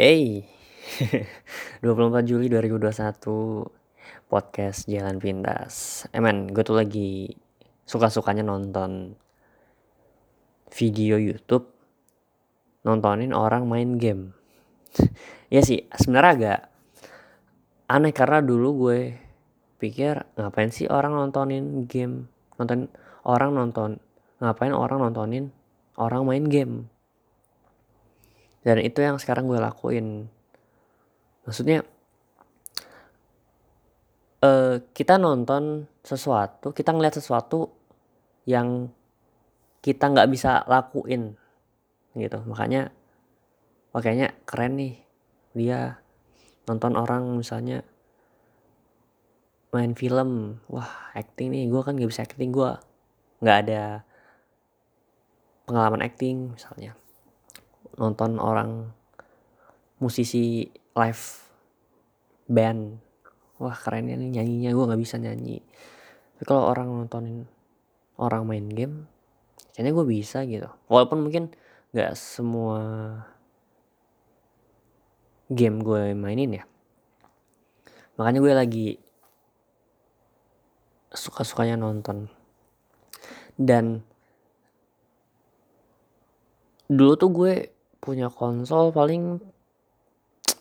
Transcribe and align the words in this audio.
Hey, 0.00 0.48
24 1.84 2.24
Juli 2.24 2.48
2021 2.48 3.20
podcast 4.32 4.88
Jalan 4.88 5.20
Pintas. 5.20 6.08
Eh 6.08 6.24
men, 6.24 6.48
gue 6.48 6.64
tuh 6.64 6.72
lagi 6.72 7.28
suka-sukanya 7.84 8.40
nonton 8.40 9.12
video 10.72 11.20
YouTube 11.20 11.68
nontonin 12.80 13.36
orang 13.36 13.68
main 13.68 14.00
game. 14.00 14.32
ya 15.52 15.60
sih, 15.60 15.84
sebenarnya 15.92 16.32
agak 16.32 16.60
aneh 17.92 18.16
karena 18.16 18.40
dulu 18.40 18.88
gue 18.88 19.20
pikir 19.84 20.16
ngapain 20.40 20.72
sih 20.72 20.88
orang 20.88 21.12
nontonin 21.12 21.84
game, 21.84 22.24
nonton 22.56 22.88
orang 23.28 23.52
nonton, 23.52 24.00
ngapain 24.40 24.72
orang 24.72 25.04
nontonin 25.04 25.52
orang 26.00 26.24
main 26.24 26.48
game 26.48 26.88
dan 28.60 28.76
itu 28.84 29.00
yang 29.00 29.16
sekarang 29.16 29.48
gue 29.48 29.56
lakuin. 29.56 30.28
Maksudnya 31.48 31.80
uh, 34.44 34.76
kita 34.92 35.16
nonton 35.16 35.88
sesuatu 36.04 36.72
kita 36.76 36.92
ngeliat 36.92 37.16
sesuatu 37.16 37.72
yang 38.44 38.92
kita 39.80 40.12
nggak 40.12 40.28
bisa 40.28 40.64
lakuin 40.68 41.40
gitu. 42.12 42.38
Makanya 42.44 42.92
makanya 43.96 44.36
keren 44.44 44.76
nih 44.76 44.94
dia 45.56 45.98
nonton 46.68 47.00
orang 47.00 47.40
misalnya 47.40 47.80
main 49.72 49.96
film. 49.96 50.60
Wah 50.68 51.16
acting 51.16 51.48
nih 51.56 51.64
gue 51.72 51.80
kan 51.80 51.96
gak 51.96 52.10
bisa 52.12 52.28
acting 52.28 52.52
gue 52.52 52.72
nggak 53.40 53.58
ada 53.66 54.04
pengalaman 55.64 56.04
acting 56.04 56.52
misalnya 56.52 56.99
nonton 57.98 58.38
orang 58.38 58.90
musisi 60.02 60.68
live 60.94 61.24
band. 62.50 62.98
Wah 63.60 63.76
kerennya 63.76 64.16
nih 64.18 64.40
nyanyinya. 64.40 64.70
Gue 64.74 64.84
nggak 64.90 65.02
bisa 65.02 65.16
nyanyi. 65.18 65.62
Tapi 66.36 66.44
kalau 66.44 66.68
orang 66.68 66.88
nontonin 66.88 67.44
orang 68.20 68.44
main 68.44 68.68
game 68.68 69.08
kayaknya 69.72 69.92
gue 69.96 70.06
bisa 70.06 70.38
gitu. 70.44 70.68
Walaupun 70.92 71.24
mungkin 71.24 71.52
nggak 71.96 72.12
semua 72.16 72.80
game 75.50 75.82
gue 75.82 76.14
mainin 76.14 76.62
ya. 76.62 76.64
Makanya 78.20 78.38
gue 78.44 78.52
lagi 78.52 78.88
suka-sukanya 81.10 81.80
nonton. 81.80 82.30
Dan 83.58 84.04
dulu 86.90 87.12
tuh 87.18 87.30
gue 87.30 87.54
punya 88.00 88.32
konsol 88.32 88.90
paling 88.90 89.38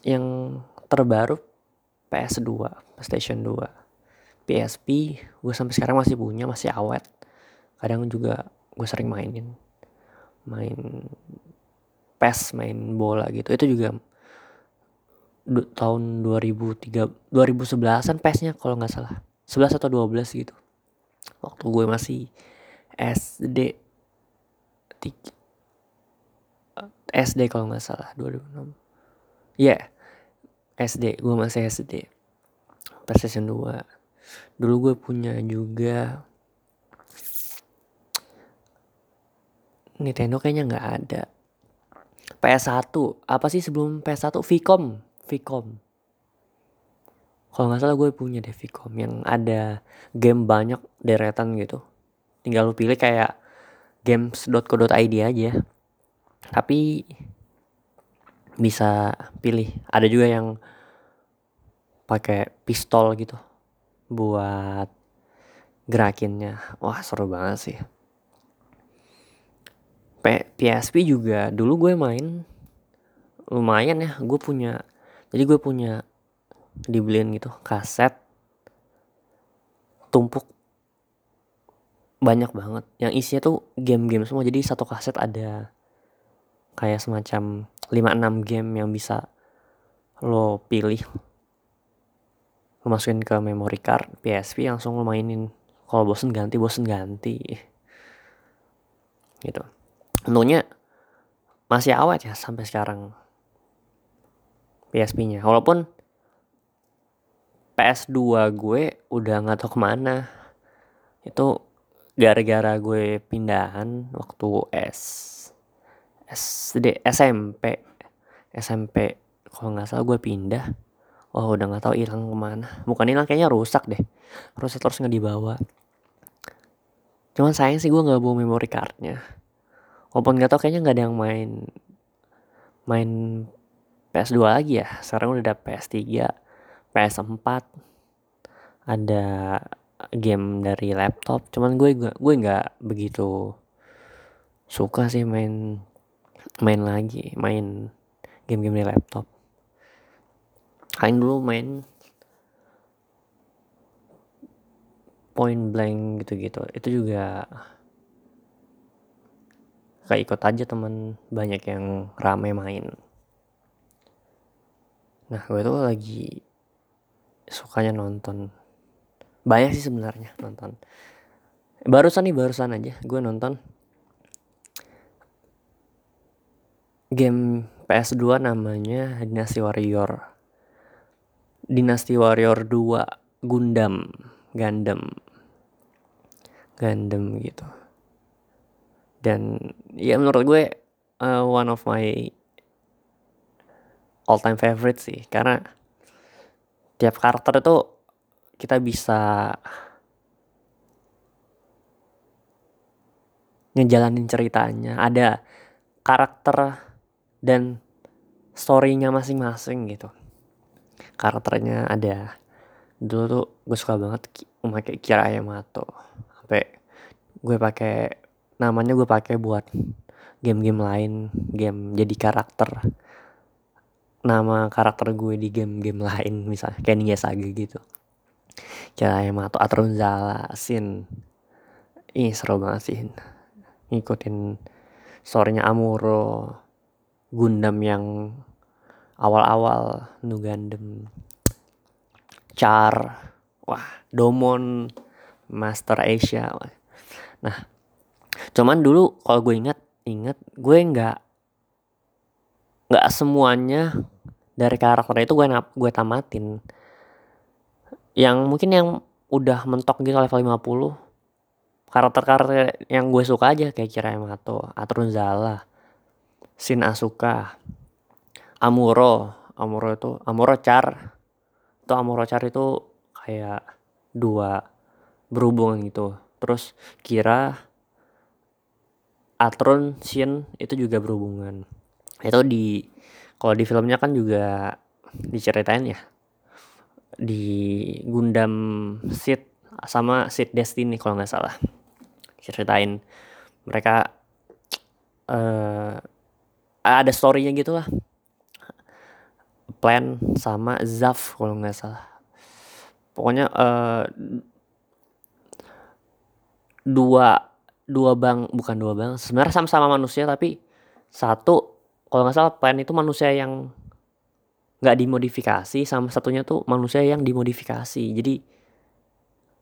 yang 0.03 0.59
terbaru 0.91 1.39
PS2, 2.11 2.49
PlayStation 2.99 3.39
2. 3.41 3.55
PSP 4.49 5.19
gue 5.21 5.53
sampai 5.53 5.73
sekarang 5.77 6.01
masih 6.01 6.17
punya, 6.17 6.49
masih 6.49 6.73
awet. 6.73 7.05
Kadang 7.77 8.09
juga 8.09 8.49
gue 8.73 8.87
sering 8.89 9.07
mainin. 9.07 9.53
Main 10.49 11.05
PES, 12.19 12.57
main 12.57 12.97
bola 12.97 13.29
gitu. 13.29 13.53
Itu 13.53 13.65
juga 13.69 13.95
tahun 15.77 16.25
2003 16.25 17.31
2011-an 17.31 18.17
PES-nya 18.19 18.51
kalau 18.57 18.75
nggak 18.75 18.91
salah. 18.91 19.21
11 19.45 19.77
atau 19.77 19.89
12 19.89 20.33
gitu. 20.33 20.55
Waktu 21.45 21.63
gue 21.69 21.85
masih 21.85 22.21
SD 22.97 23.77
3 24.99 25.38
SD 27.13 27.51
kalau 27.51 27.69
nggak 27.69 27.83
salah 27.83 28.09
2006 28.15 28.73
ya 29.59 29.75
yeah, 29.75 29.81
SD 30.79 31.19
gue 31.19 31.35
masih 31.35 31.67
SD 31.67 32.07
PlayStation 33.03 33.45
2 33.45 34.61
dulu 34.61 34.75
gue 34.89 34.93
punya 34.95 35.33
juga 35.43 36.23
Nintendo 39.99 40.39
kayaknya 40.39 40.63
nggak 40.63 40.87
ada. 40.95 41.21
PS1 42.39 42.95
apa 43.27 43.47
sih 43.51 43.59
sebelum 43.59 43.99
PS1 43.99 44.39
Vicom 44.47 45.03
Vicom 45.27 45.75
kalau 47.49 47.65
nggak 47.73 47.81
salah 47.81 47.97
gue 47.97 48.09
punya 48.15 48.39
deh 48.39 48.55
Vicom 48.55 48.93
yang 48.95 49.19
ada 49.27 49.83
game 50.15 50.47
banyak 50.47 50.79
deretan 51.03 51.59
gitu. 51.59 51.83
Tinggal 52.45 52.71
lu 52.71 52.77
pilih 52.77 52.95
kayak 52.95 53.35
games.co.id 54.07 55.15
aja 55.19 55.51
tapi 56.51 57.05
bisa 58.59 59.15
pilih. 59.39 59.71
Ada 59.87 60.07
juga 60.11 60.27
yang 60.27 60.59
pakai 62.09 62.51
pistol 62.67 63.15
gitu 63.15 63.39
buat 64.11 64.89
gerakinnya. 65.87 66.59
Wah 66.83 66.99
seru 66.99 67.29
banget 67.31 67.57
sih. 67.57 67.77
P 70.19 70.25
PSP 70.59 71.07
juga 71.07 71.47
dulu 71.49 71.87
gue 71.87 71.93
main 71.95 72.43
lumayan 73.47 74.03
ya. 74.03 74.11
Gue 74.19 74.37
punya 74.37 74.83
jadi 75.31 75.47
gue 75.47 75.57
punya 75.61 76.03
dibeliin 76.75 77.31
gitu 77.37 77.53
kaset 77.63 78.17
tumpuk. 80.11 80.43
Banyak 82.19 82.51
banget. 82.51 82.83
Yang 82.99 83.11
isinya 83.15 83.41
tuh 83.47 83.57
game-game 83.79 84.27
semua. 84.27 84.43
Jadi 84.43 84.59
satu 84.59 84.83
kaset 84.83 85.15
ada 85.15 85.71
kayak 86.79 87.03
semacam 87.03 87.67
5-6 87.91 88.47
game 88.47 88.69
yang 88.79 88.89
bisa 88.95 89.27
lo 90.23 90.63
pilih. 90.71 91.03
Lo 92.79 92.87
masukin 92.87 93.19
ke 93.19 93.35
memory 93.43 93.83
card 93.83 94.07
PSP 94.23 94.71
langsung 94.71 94.95
lo 94.95 95.03
mainin. 95.03 95.51
Kalau 95.91 96.07
bosen 96.07 96.31
ganti 96.31 96.55
bosen 96.55 96.87
ganti. 96.87 97.35
Gitu. 99.43 99.63
Tentunya 100.23 100.63
masih 101.67 101.99
awet 101.99 102.23
ya 102.23 102.31
sampai 102.31 102.63
sekarang 102.63 103.11
PSP-nya 104.89 105.45
walaupun 105.45 105.85
PS2 107.77 108.17
gue 108.55 108.83
udah 109.11 109.35
nggak 109.43 109.59
tau 109.59 109.71
ke 109.71 109.79
mana. 109.79 110.31
Itu 111.27 111.59
gara-gara 112.15 112.79
gue 112.79 113.19
pindahan 113.19 114.11
waktu 114.15 114.47
S 114.71 115.38
SD 116.29 117.01
SMP 117.03 117.81
SMP 118.53 119.17
kalau 119.49 119.73
nggak 119.73 119.89
salah 119.89 120.05
gue 120.05 120.17
pindah. 120.21 120.65
Oh 121.33 121.53
udah 121.53 121.65
nggak 121.69 121.83
tahu 121.85 121.93
hilang 121.97 122.29
ke 122.29 122.37
mana. 122.37 122.67
Bukan 122.85 123.05
hilang 123.09 123.25
kayaknya 123.25 123.49
rusak 123.49 123.85
deh. 123.85 124.01
Rusak 124.57 124.81
terus 124.81 125.01
nggak 125.01 125.13
dibawa. 125.13 125.57
Cuman 127.37 127.53
sayang 127.53 127.81
sih 127.81 127.89
gue 127.89 128.01
nggak 128.01 128.21
bawa 128.21 128.35
memory 128.37 128.69
cardnya. 128.69 129.21
Walaupun 130.13 130.37
nggak 130.37 130.49
tahu 130.53 130.59
kayaknya 130.65 130.79
nggak 130.85 130.95
ada 130.97 131.03
yang 131.09 131.15
main 131.17 131.49
main 132.89 133.09
PS2 134.13 134.37
lagi 134.41 134.73
ya. 134.81 134.89
Sekarang 135.05 135.37
udah 135.37 135.43
ada 135.45 135.55
PS3 135.57 135.97
PS4 136.93 137.47
ada 138.89 139.25
game 140.09 140.65
dari 140.65 140.97
laptop. 140.97 141.45
Cuman 141.53 141.77
gue 141.77 141.93
gue 141.97 142.33
nggak 142.41 142.81
begitu 142.81 143.53
suka 144.69 145.09
sih 145.09 145.25
main 145.25 145.81
main 146.57 146.81
lagi 146.81 147.31
main 147.37 147.93
game-game 148.49 148.81
di 148.81 148.85
laptop. 148.89 149.29
Kalian 150.97 151.21
dulu 151.21 151.35
main 151.39 151.85
point 155.37 155.71
blank 155.71 156.25
gitu-gitu. 156.25 156.65
Itu 156.75 156.87
juga 156.89 157.47
kayak 160.09 160.25
ikut 160.25 160.41
aja 160.41 160.63
temen 160.65 161.15
banyak 161.29 161.61
yang 161.69 162.09
rame 162.17 162.51
main. 162.51 162.85
Nah 165.29 165.45
gue 165.45 165.61
tuh 165.61 165.79
lagi 165.85 166.41
sukanya 167.45 167.93
nonton. 167.93 168.49
Banyak 169.45 169.71
sih 169.77 169.85
sebenarnya 169.87 170.35
nonton. 170.41 170.75
Barusan 171.85 172.27
nih 172.27 172.35
barusan 172.35 172.75
aja 172.75 172.97
gue 172.99 173.19
nonton 173.23 173.55
game 177.09 177.65
PS2 177.89 178.45
namanya 178.45 179.17
Dynasty 179.25 179.65
Warrior. 179.65 180.29
Dynasty 181.65 182.17
Warrior 182.17 182.65
2 182.69 183.45
Gundam, 183.45 184.13
Gundam. 184.53 185.01
Gundam 186.77 187.23
gitu. 187.41 187.65
Dan 189.19 189.57
ya 189.97 190.21
menurut 190.21 190.45
gue 190.45 190.63
uh, 191.19 191.43
one 191.43 191.69
of 191.73 191.81
my 191.89 192.29
all 194.29 194.37
time 194.37 194.55
favorite 194.55 195.01
sih 195.01 195.25
karena 195.27 195.59
tiap 197.01 197.17
karakter 197.17 197.57
itu 197.65 197.75
kita 198.61 198.77
bisa 198.77 199.49
ngejalanin 203.73 204.29
ceritanya. 204.29 205.01
Ada 205.01 205.41
karakter 206.05 206.88
dan 207.39 207.79
storynya 208.55 209.09
masing-masing 209.09 209.87
gitu. 209.87 210.11
Karakternya 211.15 211.87
ada. 211.87 212.35
Dulu 212.99 213.23
tuh 213.27 213.45
gue 213.63 213.77
suka 213.79 213.95
banget 213.95 214.27
memakai 214.59 214.99
Kira 214.99 215.31
Yamato. 215.31 215.87
Sampai 216.35 216.67
gue 217.39 217.55
pakai 217.55 218.19
namanya 218.59 218.91
gue 218.95 219.07
pakai 219.07 219.39
buat 219.39 219.63
game-game 220.43 220.79
lain 220.83 221.13
game 221.55 221.95
jadi 221.95 222.15
karakter. 222.19 222.83
Nama 224.19 224.67
karakter 224.67 225.15
gue 225.15 225.39
di 225.39 225.47
game-game 225.47 226.03
lain 226.03 226.43
misalnya 226.51 226.83
kayak 226.83 226.97
Ninja 226.99 227.15
Saga 227.15 227.47
gitu. 227.47 227.79
Kira 228.99 229.23
Yamato 229.23 229.55
Atrunzala 229.63 230.51
Sin 230.59 231.07
ini 232.11 232.35
seru 232.35 232.59
banget 232.59 232.81
sih. 232.83 232.99
Ngikutin 233.89 234.59
storynya 235.23 235.63
Amuro 235.63 236.51
Gundam 237.29 237.77
yang 237.81 238.33
awal-awal 239.17 240.09
Nu 240.25 240.41
Gundam 240.41 241.09
Char 242.57 242.93
wah 243.65 243.87
Domon 244.09 244.89
Master 245.49 246.01
Asia 246.01 246.49
nah 247.39 247.65
cuman 248.53 248.81
dulu 248.83 249.21
kalau 249.23 249.39
gue 249.45 249.55
ingat 249.55 249.79
ingat 250.05 250.37
gue 250.57 250.77
nggak 250.79 251.17
nggak 252.89 253.07
semuanya 253.13 253.93
dari 254.57 254.75
karakter 254.75 255.23
itu 255.23 255.33
gue 255.37 255.45
gue 255.53 255.91
tamatin. 255.93 256.59
Yang 258.17 258.37
mungkin 258.49 258.69
yang 258.75 258.87
udah 259.31 259.63
mentok 259.69 260.01
gitu 260.01 260.17
level 260.17 260.57
50 260.59 261.93
karakter-karakter 261.93 262.85
yang 262.89 263.09
gue 263.13 263.23
suka 263.25 263.53
aja 263.53 263.73
kayak 263.73 263.89
Kira 263.89 264.13
Yamato, 264.13 264.73
Atrun 264.73 265.09
Zala, 265.13 265.68
Shin 266.59 266.83
Asuka, 266.83 267.55
Amuro, 268.59 269.31
Amuro 269.55 269.95
itu 269.95 270.19
Amuro 270.27 270.59
Char. 270.59 271.15
Itu 271.87 271.93
Amuro 271.95 272.27
Char 272.27 272.43
itu 272.43 272.83
kayak 273.15 273.63
dua 274.11 274.67
berhubungan 275.31 275.79
gitu. 275.87 276.19
Terus 276.43 276.75
Kira 276.99 277.55
Atron 279.39 279.95
Shin 280.03 280.43
itu 280.59 280.75
juga 280.75 280.99
berhubungan. 280.99 281.63
Itu 282.19 282.43
di 282.43 282.83
kalau 283.39 283.55
di 283.55 283.63
filmnya 283.63 283.95
kan 283.95 284.11
juga 284.11 284.75
diceritain 285.15 285.95
ya. 285.95 285.99
Di 287.15 288.03
Gundam 288.03 288.53
Seed 289.15 289.47
sama 289.87 290.27
Seed 290.27 290.51
Destiny 290.51 290.99
kalau 290.99 291.15
nggak 291.15 291.31
salah. 291.31 291.55
Ceritain. 292.43 292.99
Mereka 293.63 293.95
uh, 295.29 295.95
ada 296.83 297.11
storynya 297.11 297.51
gitu 297.55 297.75
lah 297.75 297.87
Plan 299.79 300.19
sama 300.35 300.75
Zaf 300.83 301.39
kalau 301.39 301.55
nggak 301.55 301.71
salah. 301.71 302.03
Pokoknya 303.15 303.47
uh, 303.47 304.03
dua 306.83 307.47
dua 307.87 308.11
bang 308.19 308.45
bukan 308.51 308.75
dua 308.75 308.93
bang 308.93 309.11
sebenarnya 309.15 309.55
sama-sama 309.55 309.87
manusia 309.89 310.27
tapi 310.27 310.59
satu 311.09 311.79
kalau 312.11 312.27
nggak 312.27 312.35
salah 312.35 312.53
Plan 312.59 312.75
itu 312.75 312.91
manusia 312.91 313.31
yang 313.31 313.71
nggak 314.83 314.95
dimodifikasi 314.99 315.79
sama 315.87 316.11
satunya 316.11 316.43
tuh 316.43 316.67
manusia 316.67 316.99
yang 316.99 317.23
dimodifikasi. 317.23 318.03
Jadi 318.19 318.43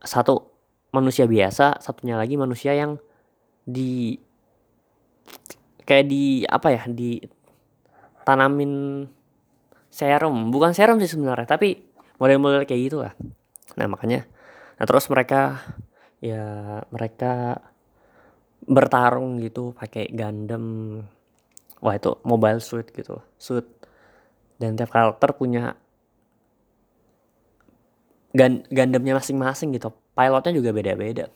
satu 0.02 0.50
manusia 0.94 1.30
biasa 1.30 1.78
satunya 1.78 2.18
lagi 2.18 2.38
manusia 2.42 2.74
yang 2.74 2.98
di 3.68 4.18
kayak 5.88 6.06
di 6.12 6.44
apa 6.44 6.68
ya 6.76 6.84
di 6.92 7.24
tanamin 8.28 9.08
serum. 9.88 10.52
Bukan 10.52 10.76
serum 10.76 11.00
sih 11.00 11.08
sebenarnya 11.08 11.48
tapi 11.48 11.80
model-model 12.20 12.68
kayak 12.68 12.82
gitu 12.92 12.98
lah. 13.08 13.16
Nah 13.80 13.88
makanya 13.88 14.28
nah 14.78 14.86
terus 14.86 15.08
mereka 15.10 15.64
ya 16.20 16.84
mereka 16.92 17.64
bertarung 18.68 19.40
gitu 19.40 19.72
pakai 19.72 20.12
Gundam. 20.12 21.00
Wah 21.80 21.96
itu 21.96 22.20
mobile 22.28 22.60
suit 22.60 22.92
gitu 22.92 23.24
suit. 23.40 23.66
Dan 24.60 24.76
tiap 24.76 24.92
karakter 24.92 25.32
punya 25.38 25.80
Gundamnya 28.70 29.18
masing-masing 29.18 29.72
gitu. 29.74 29.90
Pilotnya 30.14 30.52
juga 30.52 30.70
beda-beda. 30.76 31.32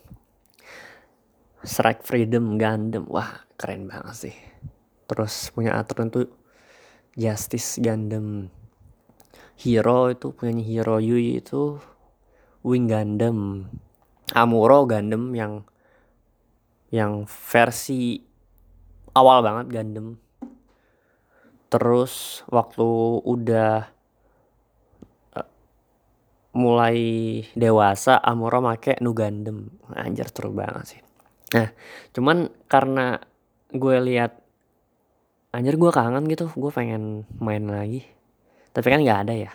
Strike 1.62 2.04
Freedom 2.04 2.58
Gundam. 2.58 3.06
Wah 3.08 3.46
keren 3.62 3.86
banget 3.86 4.16
sih. 4.18 4.36
Terus 5.06 5.54
punya 5.54 5.78
aturan 5.78 6.10
tuh 6.10 6.26
Justice 7.14 7.78
Gundam 7.78 8.50
Hero 9.62 10.10
itu 10.10 10.34
punyanya 10.34 10.66
Hero 10.66 10.98
Yui 10.98 11.38
itu 11.38 11.78
Wing 12.66 12.90
Gundam 12.90 13.70
Amuro 14.34 14.90
Gundam 14.90 15.38
yang 15.38 15.68
yang 16.90 17.30
versi 17.30 18.20
awal 19.14 19.44
banget 19.46 19.66
Gundam. 19.70 20.18
Terus 21.72 22.44
waktu 22.52 22.88
udah 23.24 23.88
uh, 25.36 25.50
mulai 26.56 26.98
dewasa 27.56 28.20
Amuro 28.20 28.60
make 28.60 29.00
Nu 29.00 29.16
Gundam. 29.16 29.72
Anjir 29.92 30.28
seru 30.32 30.52
banget 30.52 30.98
sih. 30.98 31.02
Nah, 31.52 31.72
cuman 32.16 32.48
karena 32.72 33.20
gue 33.72 33.96
lihat 34.04 34.36
anjir 35.52 35.76
gue 35.76 35.92
kangen 35.92 36.28
gitu, 36.28 36.52
gue 36.52 36.72
pengen 36.72 37.28
main 37.40 37.64
lagi. 37.68 38.08
Tapi 38.72 38.88
kan 38.88 39.00
nggak 39.04 39.20
ada 39.28 39.34
ya. 39.36 39.52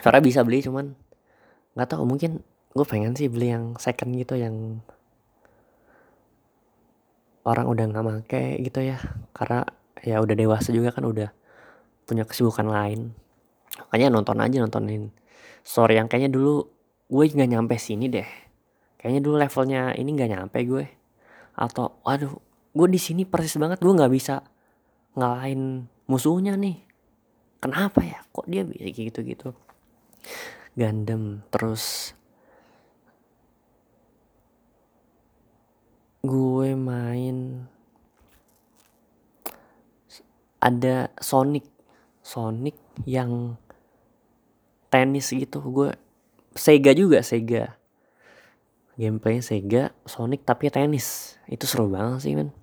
Karena 0.00 0.20
bisa 0.20 0.40
beli 0.44 0.64
cuman 0.64 0.92
nggak 1.72 1.88
tahu 1.88 2.04
mungkin 2.04 2.44
gue 2.72 2.86
pengen 2.88 3.16
sih 3.16 3.28
beli 3.28 3.52
yang 3.52 3.76
second 3.76 4.12
gitu 4.16 4.36
yang 4.36 4.80
orang 7.44 7.68
udah 7.68 7.84
nggak 7.92 8.04
make 8.04 8.42
gitu 8.64 8.80
ya. 8.84 9.00
Karena 9.36 9.64
ya 10.04 10.20
udah 10.20 10.34
dewasa 10.36 10.72
juga 10.72 10.92
kan 10.92 11.04
udah 11.04 11.32
punya 12.04 12.24
kesibukan 12.28 12.68
lain. 12.68 13.12
Makanya 13.88 14.12
nonton 14.12 14.36
aja 14.40 14.56
nontonin. 14.60 15.12
Story 15.64 15.96
yang 15.96 16.08
kayaknya 16.08 16.32
dulu 16.32 16.68
gue 17.08 17.24
nggak 17.28 17.50
nyampe 17.52 17.76
sini 17.80 18.08
deh. 18.08 18.28
Kayaknya 19.00 19.20
dulu 19.24 19.34
levelnya 19.40 19.82
ini 19.96 20.10
nggak 20.12 20.30
nyampe 20.32 20.58
gue. 20.64 20.84
Atau 21.56 22.00
waduh 22.04 22.51
gue 22.72 22.88
di 22.88 23.00
sini 23.00 23.28
persis 23.28 23.60
banget 23.60 23.84
gue 23.84 23.92
nggak 23.92 24.12
bisa 24.12 24.40
ngalahin 25.16 25.88
musuhnya 26.08 26.56
nih. 26.56 26.80
Kenapa 27.62 28.02
ya? 28.02 28.18
Kok 28.34 28.50
dia 28.50 28.66
bisa 28.66 28.90
gitu 28.90 29.22
gitu 29.22 29.54
Gundam 30.72 31.44
terus 31.52 32.16
gue 36.24 36.68
main 36.72 37.68
ada 40.62 41.10
Sonic. 41.20 41.68
Sonic 42.22 42.78
yang 43.04 43.58
tenis 44.88 45.28
gitu. 45.28 45.60
Gue 45.60 45.92
Sega 46.56 46.96
juga 46.96 47.20
Sega. 47.20 47.76
Gameplay 48.96 49.44
Sega 49.44 49.92
Sonic 50.08 50.46
tapi 50.48 50.72
tenis. 50.72 51.36
Itu 51.50 51.68
seru 51.68 51.92
banget 51.92 52.24
sih 52.24 52.32
men 52.32 52.61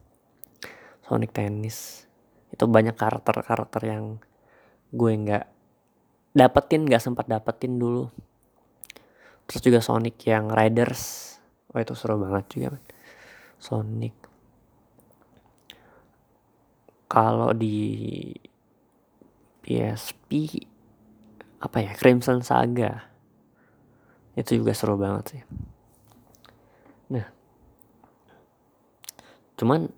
Sonic 1.09 1.33
tenis 1.33 2.05
itu 2.53 2.69
banyak 2.69 2.93
karakter-karakter 2.93 3.81
yang 3.81 4.21
gue 4.93 5.09
nggak 5.09 5.45
dapetin 6.37 6.85
nggak 6.85 7.01
sempat 7.01 7.25
dapetin 7.25 7.81
dulu. 7.81 8.13
Terus 9.49 9.61
juga 9.65 9.79
Sonic 9.81 10.21
yang 10.29 10.53
Riders. 10.53 11.33
Oh 11.73 11.81
itu 11.81 11.97
seru 11.97 12.21
banget 12.21 12.45
juga 12.53 12.77
men. 12.77 12.85
Sonic. 13.57 14.13
Kalau 17.09 17.57
di 17.57 18.29
PSP 19.65 20.29
apa 21.57 21.77
ya 21.81 21.97
Crimson 21.97 22.45
Saga. 22.45 23.09
Itu 24.37 24.61
juga 24.61 24.77
seru 24.77 24.93
banget 24.93 25.25
sih. 25.33 25.41
Nah, 27.09 27.25
cuman 29.57 29.89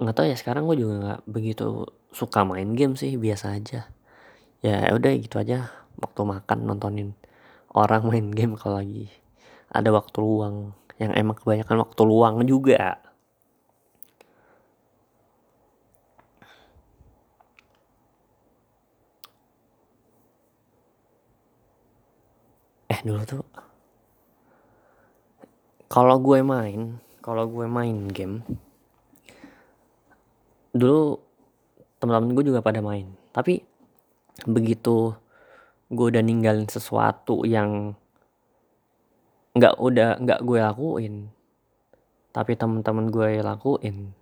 nggak 0.00 0.16
tahu 0.16 0.26
ya 0.32 0.36
sekarang 0.40 0.64
gue 0.68 0.76
juga 0.82 0.94
nggak 1.02 1.20
begitu 1.28 1.86
suka 2.10 2.40
main 2.48 2.72
game 2.78 2.94
sih 2.96 3.12
biasa 3.20 3.46
aja. 3.58 3.80
Ya 4.64 4.92
udah 4.96 5.12
gitu 5.24 5.36
aja 5.40 5.68
waktu 6.00 6.20
makan 6.24 6.58
nontonin 6.68 7.08
orang 7.76 8.02
main 8.10 8.28
game 8.32 8.54
kalau 8.60 8.80
lagi 8.80 9.12
ada 9.70 9.90
waktu 9.94 10.18
luang 10.24 10.56
yang 11.00 11.12
emang 11.16 11.36
kebanyakan 11.38 11.84
waktu 11.84 12.02
luang 12.08 12.36
juga. 12.48 12.98
Eh 22.90 23.00
dulu 23.06 23.22
tuh 23.24 23.44
kalau 25.90 26.16
gue 26.22 26.38
main 26.46 27.02
kalau 27.18 27.44
gue 27.50 27.66
main 27.66 28.06
game 28.14 28.46
dulu 30.70 31.18
teman-teman 32.00 32.32
gue 32.34 32.44
juga 32.50 32.60
pada 32.64 32.80
main. 32.80 33.10
Tapi 33.30 33.62
begitu 34.48 35.14
gue 35.90 36.06
udah 36.06 36.22
ninggalin 36.22 36.70
sesuatu 36.70 37.42
yang 37.42 37.98
nggak 39.50 39.74
udah 39.82 40.22
nggak 40.22 40.40
gue 40.46 40.58
lakuin 40.62 41.14
tapi 42.30 42.54
teman-teman 42.54 43.10
gue 43.10 43.42
lakuin 43.42 44.14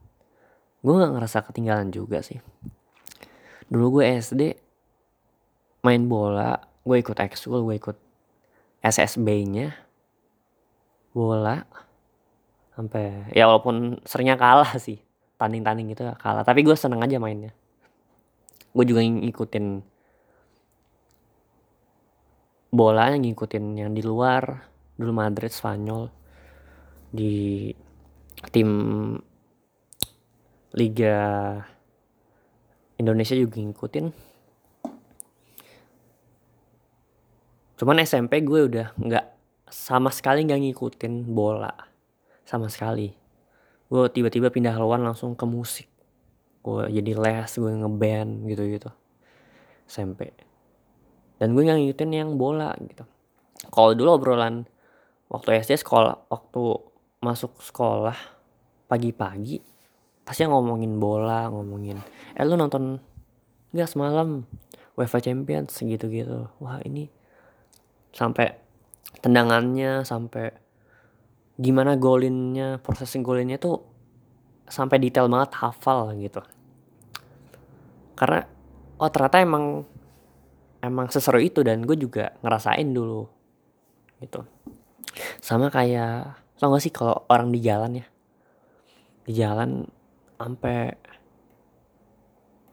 gue 0.81 0.95
nggak 0.97 1.13
ngerasa 1.13 1.45
ketinggalan 1.45 1.93
juga 1.93 2.25
sih. 2.25 2.41
Dulu 3.69 4.01
gue 4.01 4.05
SD 4.17 4.43
main 5.85 6.03
bola 6.09 6.57
gue 6.89 6.97
ikut 6.97 7.19
ekskul 7.21 7.69
gue 7.69 7.77
ikut 7.77 7.97
SSB 8.81 9.29
nya 9.45 9.77
bola 11.13 11.69
sampai 12.73 13.29
ya 13.35 13.45
walaupun 13.51 14.01
seringnya 14.07 14.39
kalah 14.39 14.79
sih 14.79 15.03
tanding-tanding 15.39 15.95
gitu 15.95 16.03
kalah. 16.19 16.43
Tapi 16.43 16.67
gue 16.67 16.75
seneng 16.75 17.01
aja 17.01 17.17
mainnya. 17.23 17.55
Gue 18.75 18.85
juga 18.85 19.01
ngikutin 19.01 19.67
bola 22.75 23.15
ngikutin 23.15 23.65
yang 23.79 23.95
di 23.95 24.03
luar. 24.03 24.69
Dulu 24.99 25.15
Madrid 25.15 25.55
Spanyol 25.55 26.11
di 27.15 27.71
tim 28.51 28.71
Liga 30.75 31.17
Indonesia 32.99 33.39
juga 33.39 33.63
ngikutin. 33.63 34.07
Cuman 37.79 38.03
SMP 38.03 38.43
gue 38.43 38.67
udah 38.67 38.91
nggak 38.99 39.27
sama 39.71 40.11
sekali 40.11 40.43
nggak 40.43 40.61
ngikutin 40.67 41.31
bola. 41.31 41.71
Sama 42.43 42.67
sekali 42.67 43.28
gue 43.89 44.05
tiba-tiba 44.13 44.53
pindah 44.53 44.77
haluan 44.77 45.05
langsung 45.05 45.33
ke 45.33 45.45
musik. 45.49 45.89
Gue 46.61 46.89
jadi 46.93 47.17
les 47.17 47.51
gue 47.51 47.73
ngeband 47.73 48.45
gitu 48.49 48.63
gitu 48.69 48.91
SMP 49.89 50.37
dan 51.39 51.55
gue 51.55 51.63
ngikutin 51.65 52.11
yang 52.13 52.31
bola 52.35 52.75
gitu. 52.83 53.07
Kalau 53.71 53.95
dulu 53.95 54.19
obrolan 54.19 54.67
waktu 55.31 55.63
SD 55.63 55.81
sekolah 55.81 56.29
waktu 56.29 56.63
masuk 57.23 57.59
sekolah 57.63 58.15
pagi-pagi 58.87 59.63
pasti 60.23 60.45
ngomongin 60.45 61.01
bola 61.01 61.49
ngomongin 61.49 61.99
eh 62.37 62.45
lu 62.45 62.55
nonton 62.55 63.01
nggak 63.73 63.89
semalam 63.89 64.45
UEFA 64.99 65.23
Champions? 65.23 65.79
Gitu-gitu 65.79 66.51
wah 66.59 66.83
ini 66.83 67.07
sampai 68.11 68.59
tendangannya 69.23 70.03
sampai 70.03 70.51
gimana 71.59 71.99
golinnya 71.99 72.79
processing 72.79 73.27
golinnya 73.27 73.59
tuh 73.59 73.83
sampai 74.71 75.03
detail 75.03 75.27
banget 75.27 75.59
hafal 75.59 76.15
gitu. 76.15 76.39
Karena 78.15 78.47
oh 79.03 79.11
ternyata 79.11 79.43
emang 79.43 79.83
emang 80.79 81.11
seseru 81.11 81.43
itu 81.43 81.67
dan 81.67 81.83
gue 81.83 81.99
juga 81.99 82.39
ngerasain 82.47 82.87
dulu 82.95 83.27
gitu. 84.23 84.47
Sama 85.43 85.67
kayak 85.67 86.39
tau 86.63 86.71
gak 86.71 86.83
sih 86.83 86.95
kalau 86.95 87.27
orang 87.27 87.51
di 87.51 87.59
jalan 87.59 87.99
ya? 87.99 88.07
Di 89.27 89.33
jalan 89.35 89.83
sampai 90.39 90.95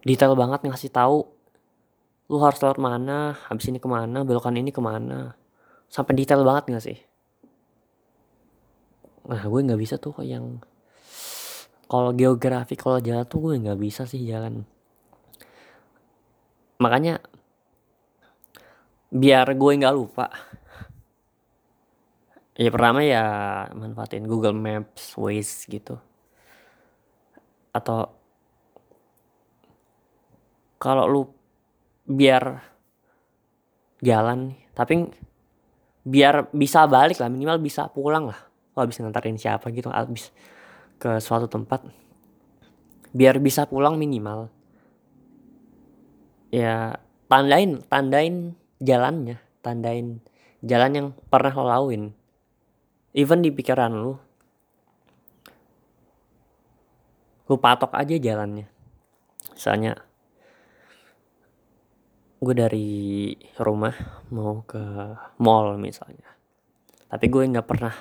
detail 0.06 0.38
banget 0.38 0.62
ngasih 0.62 0.94
tahu 0.94 1.26
lu 2.26 2.38
harus 2.42 2.58
lewat 2.62 2.78
mana 2.82 3.38
habis 3.50 3.70
ini 3.70 3.82
ke 3.82 3.90
mana 3.90 4.22
belokan 4.22 4.54
ini 4.54 4.70
ke 4.70 4.82
mana. 4.82 5.34
Sampai 5.90 6.14
detail 6.14 6.46
banget 6.46 6.70
gak 6.70 6.86
sih 6.86 7.15
nah 9.26 9.42
gue 9.42 9.60
nggak 9.66 9.82
bisa 9.82 9.98
tuh 9.98 10.14
yang 10.22 10.62
kalau 11.86 12.12
geografi 12.18 12.74
kalau 12.74 12.98
jalan 12.98 13.26
tuh 13.30 13.40
gue 13.46 13.62
nggak 13.62 13.80
bisa 13.80 14.10
sih 14.10 14.26
jalan. 14.26 14.66
Makanya 16.82 17.22
biar 19.14 19.48
gue 19.54 19.72
nggak 19.80 19.96
lupa. 19.96 20.28
Ya 22.56 22.72
pertama 22.72 23.04
ya 23.06 23.24
manfaatin 23.76 24.26
Google 24.26 24.58
Maps 24.58 25.14
Waze 25.20 25.70
gitu. 25.70 26.02
Atau 27.70 28.10
kalau 30.82 31.06
lu 31.06 31.22
biar 32.06 32.62
jalan 34.02 34.54
tapi 34.78 35.10
biar 36.06 36.54
bisa 36.54 36.86
balik 36.86 37.18
lah 37.18 37.32
minimal 37.32 37.58
bisa 37.58 37.90
pulang 37.90 38.30
lah 38.30 38.38
lo 38.76 38.80
habis 38.84 39.00
nganterin 39.00 39.40
siapa 39.40 39.72
gitu 39.72 39.88
habis 39.90 40.36
ke 41.00 41.18
suatu 41.24 41.48
tempat. 41.48 41.88
Biar 43.16 43.40
bisa 43.40 43.64
pulang 43.66 43.96
minimal. 43.96 44.52
Ya 46.52 47.00
tandain 47.32 47.80
tandain 47.88 48.60
jalannya. 48.84 49.40
Tandain 49.64 50.20
jalan 50.62 50.92
yang 50.92 51.08
pernah 51.32 51.56
lo 51.56 51.66
lauin 51.66 52.14
even 53.16 53.40
di 53.40 53.50
pikiran 53.50 53.96
lu. 53.96 54.14
Lu 57.48 57.56
patok 57.56 57.96
aja 57.96 58.20
jalannya. 58.20 58.68
Misalnya 59.56 59.96
gue 62.44 62.54
dari 62.54 62.92
rumah 63.56 63.96
mau 64.36 64.62
ke 64.68 64.84
mall 65.40 65.80
misalnya. 65.80 66.36
Tapi 67.08 67.26
gue 67.32 67.48
nggak 67.48 67.66
pernah 67.66 67.96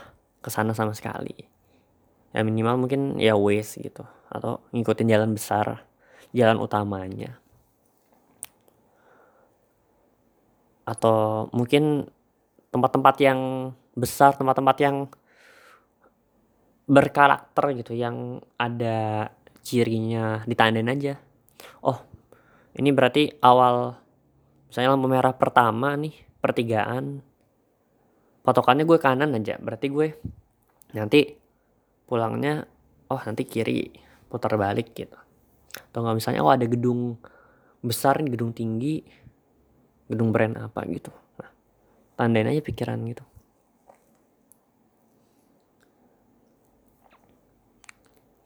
ke 0.44 0.52
sana 0.52 0.76
sama 0.76 0.92
sekali. 0.92 1.32
Ya 2.36 2.44
minimal 2.44 2.84
mungkin 2.84 3.16
ya 3.16 3.32
waste 3.32 3.80
gitu. 3.80 4.04
Atau 4.28 4.60
ngikutin 4.76 5.08
jalan 5.08 5.32
besar 5.32 5.88
jalan 6.36 6.60
utamanya. 6.60 7.40
Atau 10.84 11.48
mungkin 11.56 12.12
tempat-tempat 12.68 13.16
yang 13.24 13.40
besar 13.96 14.36
tempat-tempat 14.36 14.76
yang 14.84 15.08
berkarakter 16.84 17.64
gitu 17.80 17.96
yang 17.96 18.44
ada 18.60 19.32
cirinya 19.64 20.44
ditandain 20.44 20.92
aja. 20.92 21.16
Oh 21.80 21.96
ini 22.76 22.90
berarti 22.90 23.30
awal 23.40 23.96
misalnya 24.68 24.92
lampu 24.92 25.08
merah 25.08 25.32
pertama 25.32 25.94
nih 25.94 26.12
pertigaan 26.42 27.22
patokannya 28.44 28.84
gue 28.84 28.98
kanan 29.00 29.32
aja 29.32 29.56
berarti 29.56 29.88
gue 29.88 30.08
nanti 30.92 31.32
pulangnya 32.04 32.68
oh 33.08 33.20
nanti 33.24 33.48
kiri 33.48 33.88
putar 34.28 34.54
balik 34.60 34.92
gitu. 34.92 35.16
Atau 35.90 36.04
nggak 36.04 36.16
misalnya 36.20 36.44
oh 36.44 36.52
ada 36.52 36.68
gedung 36.68 37.16
besar 37.80 38.20
nih 38.20 38.36
gedung 38.36 38.52
tinggi 38.52 39.00
gedung 40.06 40.30
brand 40.30 40.60
apa 40.60 40.84
gitu. 40.92 41.10
Nah, 41.40 41.50
tandain 42.20 42.52
aja 42.52 42.60
pikiran 42.60 43.00
gitu. 43.08 43.24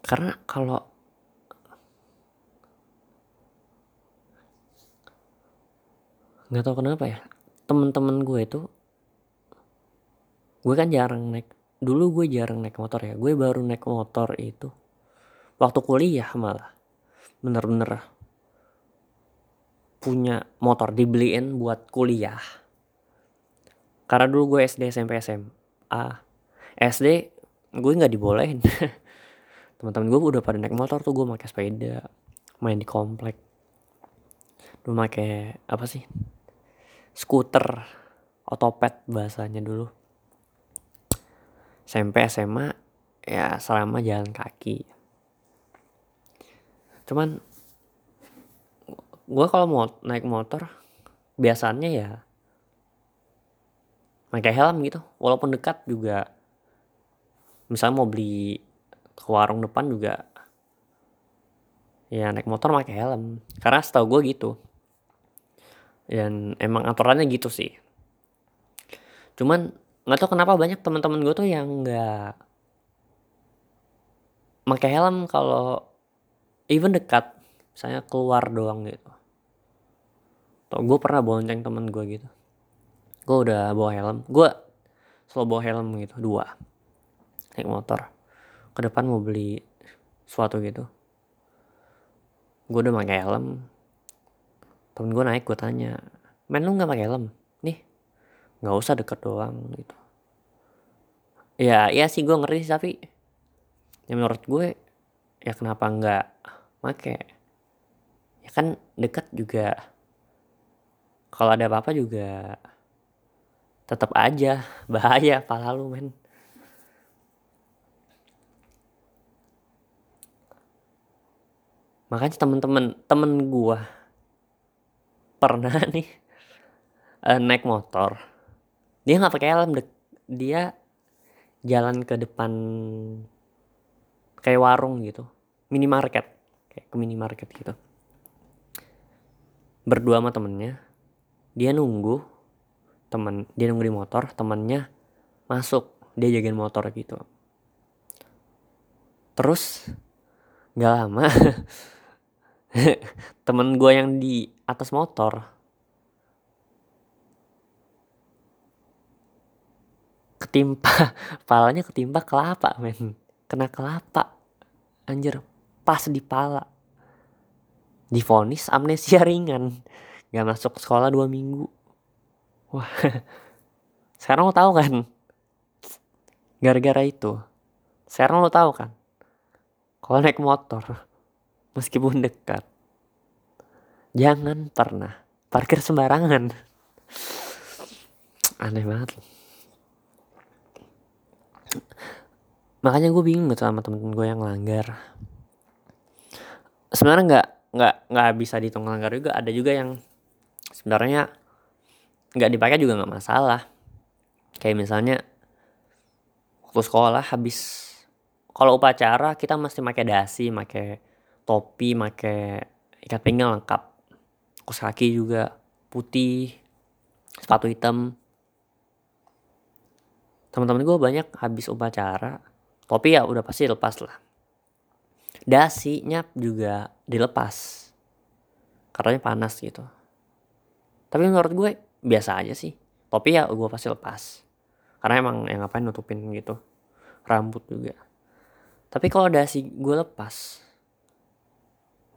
Karena 0.06 0.32
kalau 0.48 0.88
nggak 6.48 6.64
tahu 6.64 6.80
kenapa 6.80 7.04
ya 7.04 7.20
temen-temen 7.68 8.24
gue 8.24 8.40
itu 8.40 8.60
gue 10.62 10.74
kan 10.74 10.88
jarang 10.90 11.30
naik 11.34 11.48
dulu 11.78 12.22
gue 12.22 12.26
jarang 12.30 12.62
naik 12.62 12.78
motor 12.78 12.98
ya 13.02 13.14
gue 13.14 13.32
baru 13.38 13.62
naik 13.62 13.86
motor 13.86 14.34
itu 14.38 14.70
waktu 15.58 15.78
kuliah 15.82 16.30
malah 16.34 16.74
bener-bener 17.38 18.02
punya 19.98 20.46
motor 20.62 20.94
dibeliin 20.94 21.58
buat 21.58 21.90
kuliah. 21.90 22.38
Karena 24.08 24.30
dulu 24.30 24.56
gue 24.56 24.60
SD 24.64 24.94
SMP 24.94 25.18
SMA 25.20 26.04
SD 26.78 27.06
gue 27.76 27.92
nggak 27.92 28.12
dibolehin. 28.14 28.62
Teman-teman 29.78 30.08
gue 30.08 30.18
udah 30.18 30.42
pada 30.42 30.58
naik 30.58 30.74
motor 30.74 31.02
tuh 31.02 31.12
gue 31.12 31.26
pakai 31.36 31.48
sepeda 31.50 32.08
main 32.58 32.78
di 32.78 32.86
komplek 32.88 33.38
dulu 34.82 35.04
pakai 35.04 35.62
apa 35.68 35.84
sih? 35.84 36.02
Skuter 37.12 37.84
otopet 38.48 39.04
bahasanya 39.10 39.60
dulu 39.60 39.86
SMP 41.88 42.20
SMA 42.28 42.76
ya 43.24 43.56
selama 43.56 44.04
jalan 44.04 44.28
kaki. 44.28 44.84
Cuman 47.08 47.40
gue 49.24 49.46
kalau 49.48 49.64
mau 49.64 49.84
naik 50.04 50.28
motor 50.28 50.68
biasanya 51.40 51.88
ya 51.88 52.08
pakai 54.28 54.52
helm 54.52 54.84
gitu. 54.84 55.00
Walaupun 55.16 55.48
dekat 55.56 55.80
juga 55.88 56.28
misalnya 57.72 58.04
mau 58.04 58.08
beli 58.08 58.60
ke 59.16 59.24
warung 59.24 59.64
depan 59.64 59.88
juga 59.88 60.28
ya 62.12 62.28
naik 62.36 62.44
motor 62.44 62.68
pakai 62.68 63.00
helm. 63.00 63.40
Karena 63.64 63.80
setahu 63.80 64.20
gue 64.20 64.36
gitu. 64.36 64.60
Dan 66.04 66.52
emang 66.60 66.84
aturannya 66.84 67.24
gitu 67.32 67.48
sih. 67.48 67.72
Cuman 69.40 69.87
nggak 70.08 70.24
tau 70.24 70.32
kenapa 70.32 70.56
banyak 70.56 70.80
teman-teman 70.80 71.20
gue 71.20 71.34
tuh 71.36 71.44
yang 71.44 71.84
nggak 71.84 72.32
pakai 74.64 74.96
helm 74.96 75.28
kalau 75.28 75.84
even 76.72 76.96
dekat 76.96 77.28
misalnya 77.76 78.00
keluar 78.08 78.48
doang 78.48 78.88
gitu. 78.88 79.12
Tuh, 80.72 80.80
gue 80.80 80.98
pernah 81.00 81.20
bonceng 81.20 81.60
temen 81.60 81.92
gue 81.92 82.04
gitu. 82.08 82.28
Gue 83.28 83.36
udah 83.44 83.76
bawa 83.76 83.92
helm. 83.92 84.18
Gue 84.28 84.48
selalu 85.28 85.44
bawa 85.44 85.62
helm 85.64 85.88
gitu 86.00 86.16
dua. 86.16 86.56
Naik 87.56 87.68
motor. 87.68 88.08
Ke 88.72 88.80
depan 88.88 89.04
mau 89.04 89.20
beli 89.20 89.60
sesuatu 90.24 90.56
gitu. 90.64 90.88
Gue 92.72 92.80
udah 92.80 92.96
pakai 92.96 93.16
helm. 93.28 93.60
Temen 94.96 95.12
gue 95.12 95.24
naik 95.24 95.44
gue 95.44 95.56
tanya 95.56 96.00
men 96.48 96.64
lu 96.64 96.72
nggak 96.80 96.88
pakai 96.88 97.04
helm 97.04 97.28
nggak 98.58 98.76
usah 98.78 98.94
deket 98.98 99.18
doang 99.22 99.54
gitu. 99.74 99.96
Ya 101.58 101.90
iya 101.90 102.06
sih 102.06 102.22
gue 102.22 102.36
ngerti 102.38 102.66
sih 102.66 102.72
tapi 102.74 102.90
ya 104.06 104.14
menurut 104.14 104.42
gue 104.46 104.66
ya 105.42 105.52
kenapa 105.54 105.84
nggak 105.90 106.26
make? 106.82 107.16
Ya 108.42 108.50
kan 108.54 108.78
deket 108.98 109.26
juga. 109.34 109.74
Kalau 111.28 111.54
ada 111.54 111.70
apa-apa 111.70 111.94
juga 111.94 112.58
tetap 113.88 114.10
aja 114.12 114.66
bahaya 114.92 115.40
pala 115.40 115.72
lu 115.72 115.88
men. 115.90 116.10
Makanya 122.08 122.40
temen-temen 122.40 122.96
temen 123.04 123.52
gua 123.52 123.84
pernah 125.38 125.70
nih 125.94 126.08
uh, 127.22 127.38
naik 127.38 127.62
motor 127.68 128.18
dia 129.08 129.16
nggak 129.16 129.32
pakai 129.32 129.56
helm 129.56 129.72
dia 130.28 130.76
jalan 131.64 132.04
ke 132.04 132.20
depan 132.20 132.52
kayak 134.44 134.60
warung 134.60 135.00
gitu. 135.00 135.24
Minimarket. 135.72 136.28
Kayak 136.68 136.92
ke 136.92 136.96
minimarket 137.00 137.48
gitu. 137.56 137.72
Berdua 139.88 140.20
sama 140.20 140.28
temennya. 140.28 140.76
Dia 141.56 141.72
nunggu 141.72 142.20
temen 143.08 143.48
dia 143.56 143.72
nunggu 143.72 143.88
di 143.88 143.94
motor 143.96 144.28
temennya 144.36 144.92
masuk. 145.48 145.88
Dia 146.12 146.28
jagain 146.28 146.52
motor 146.52 146.84
gitu. 146.92 147.16
Terus 149.32 149.88
nggak 150.76 150.94
lama 150.94 151.26
temen 153.48 153.80
gue 153.80 153.90
yang 153.90 154.20
di 154.20 154.52
atas 154.68 154.92
motor 154.92 155.57
ketimpa 160.38 161.12
palanya 161.48 161.82
ketimpa 161.82 162.22
kelapa 162.22 162.78
men. 162.78 163.18
Kena 163.50 163.66
kelapa. 163.66 164.32
Anjir 165.04 165.42
pas 165.82 166.00
di 166.06 166.22
pala. 166.22 166.64
Difonis 168.08 168.70
amnesia 168.70 169.20
ringan. 169.28 169.74
Nggak 170.32 170.46
masuk 170.46 170.78
sekolah 170.78 171.10
dua 171.10 171.26
minggu. 171.26 171.66
Wah. 172.72 172.88
Sekarang 174.20 174.50
lo 174.50 174.54
tahu 174.54 174.70
kan? 174.74 174.94
Gara-gara 176.58 177.02
itu. 177.06 177.38
Sekarang 178.08 178.42
lo 178.42 178.50
tahu 178.50 178.70
kan? 178.74 178.90
Kalau 180.02 180.24
naik 180.24 180.40
motor 180.40 181.04
meskipun 181.76 182.24
dekat 182.24 182.64
jangan 184.16 184.72
pernah 184.72 185.20
parkir 185.52 185.84
sembarangan. 185.84 186.50
Aneh 188.58 188.82
banget 188.88 189.37
makanya 192.88 193.12
gue 193.12 193.20
bingung 193.20 193.52
gitu 193.52 193.68
sama 193.68 193.84
temen-temen 193.84 194.16
gue 194.16 194.26
yang 194.32 194.40
langgar. 194.40 194.96
Sebenarnya 196.88 197.24
nggak 197.28 197.48
nggak 197.76 197.94
nggak 198.08 198.28
bisa 198.40 198.56
dihitung 198.56 198.88
langgar 198.88 199.12
juga. 199.12 199.36
Ada 199.36 199.52
juga 199.52 199.76
yang 199.76 200.00
sebenarnya 200.72 201.28
nggak 202.32 202.48
dipakai 202.48 202.80
juga 202.80 202.96
nggak 202.96 203.12
masalah. 203.12 203.68
Kayak 204.56 204.88
misalnya 204.88 205.20
waktu 206.64 206.80
sekolah 206.80 207.28
habis 207.28 207.92
kalau 208.56 208.80
upacara 208.80 209.36
kita 209.36 209.60
mesti 209.60 209.84
pakai 209.84 210.04
dasi 210.08 210.48
pakai 210.48 210.96
topi 211.44 211.92
pakai 211.92 212.40
ikat 213.04 213.20
pinggang 213.20 213.52
lengkap. 213.52 213.82
Kos 214.64 214.80
kaki 214.80 215.12
juga 215.12 215.52
putih 215.92 216.56
sepatu 217.36 217.68
hitam. 217.68 218.16
Teman-teman 220.48 220.88
gue 220.88 220.96
banyak 220.96 221.28
habis 221.36 221.68
upacara 221.68 222.47
topi 222.88 223.14
ya 223.14 223.22
udah 223.28 223.44
pasti 223.44 223.68
lepas 223.68 224.00
lah. 224.00 224.16
Dasinya 225.44 226.24
juga 226.32 226.90
dilepas. 227.04 227.86
Karena 228.90 229.20
panas 229.22 229.60
gitu. 229.60 229.84
Tapi 231.08 231.22
menurut 231.28 231.52
gue 231.54 231.70
biasa 232.02 232.42
aja 232.42 232.56
sih. 232.56 232.74
Topi 233.12 233.36
ya 233.36 233.46
gue 233.46 233.68
pasti 233.70 233.86
lepas. 233.86 234.42
Karena 234.98 235.14
emang 235.22 235.46
yang 235.46 235.62
ngapain 235.62 235.84
nutupin 235.84 236.18
gitu. 236.34 236.58
Rambut 237.28 237.62
juga. 237.68 237.94
Tapi 238.88 239.06
kalau 239.12 239.28
dasi 239.28 239.68
gue 239.68 239.94
lepas 239.94 240.64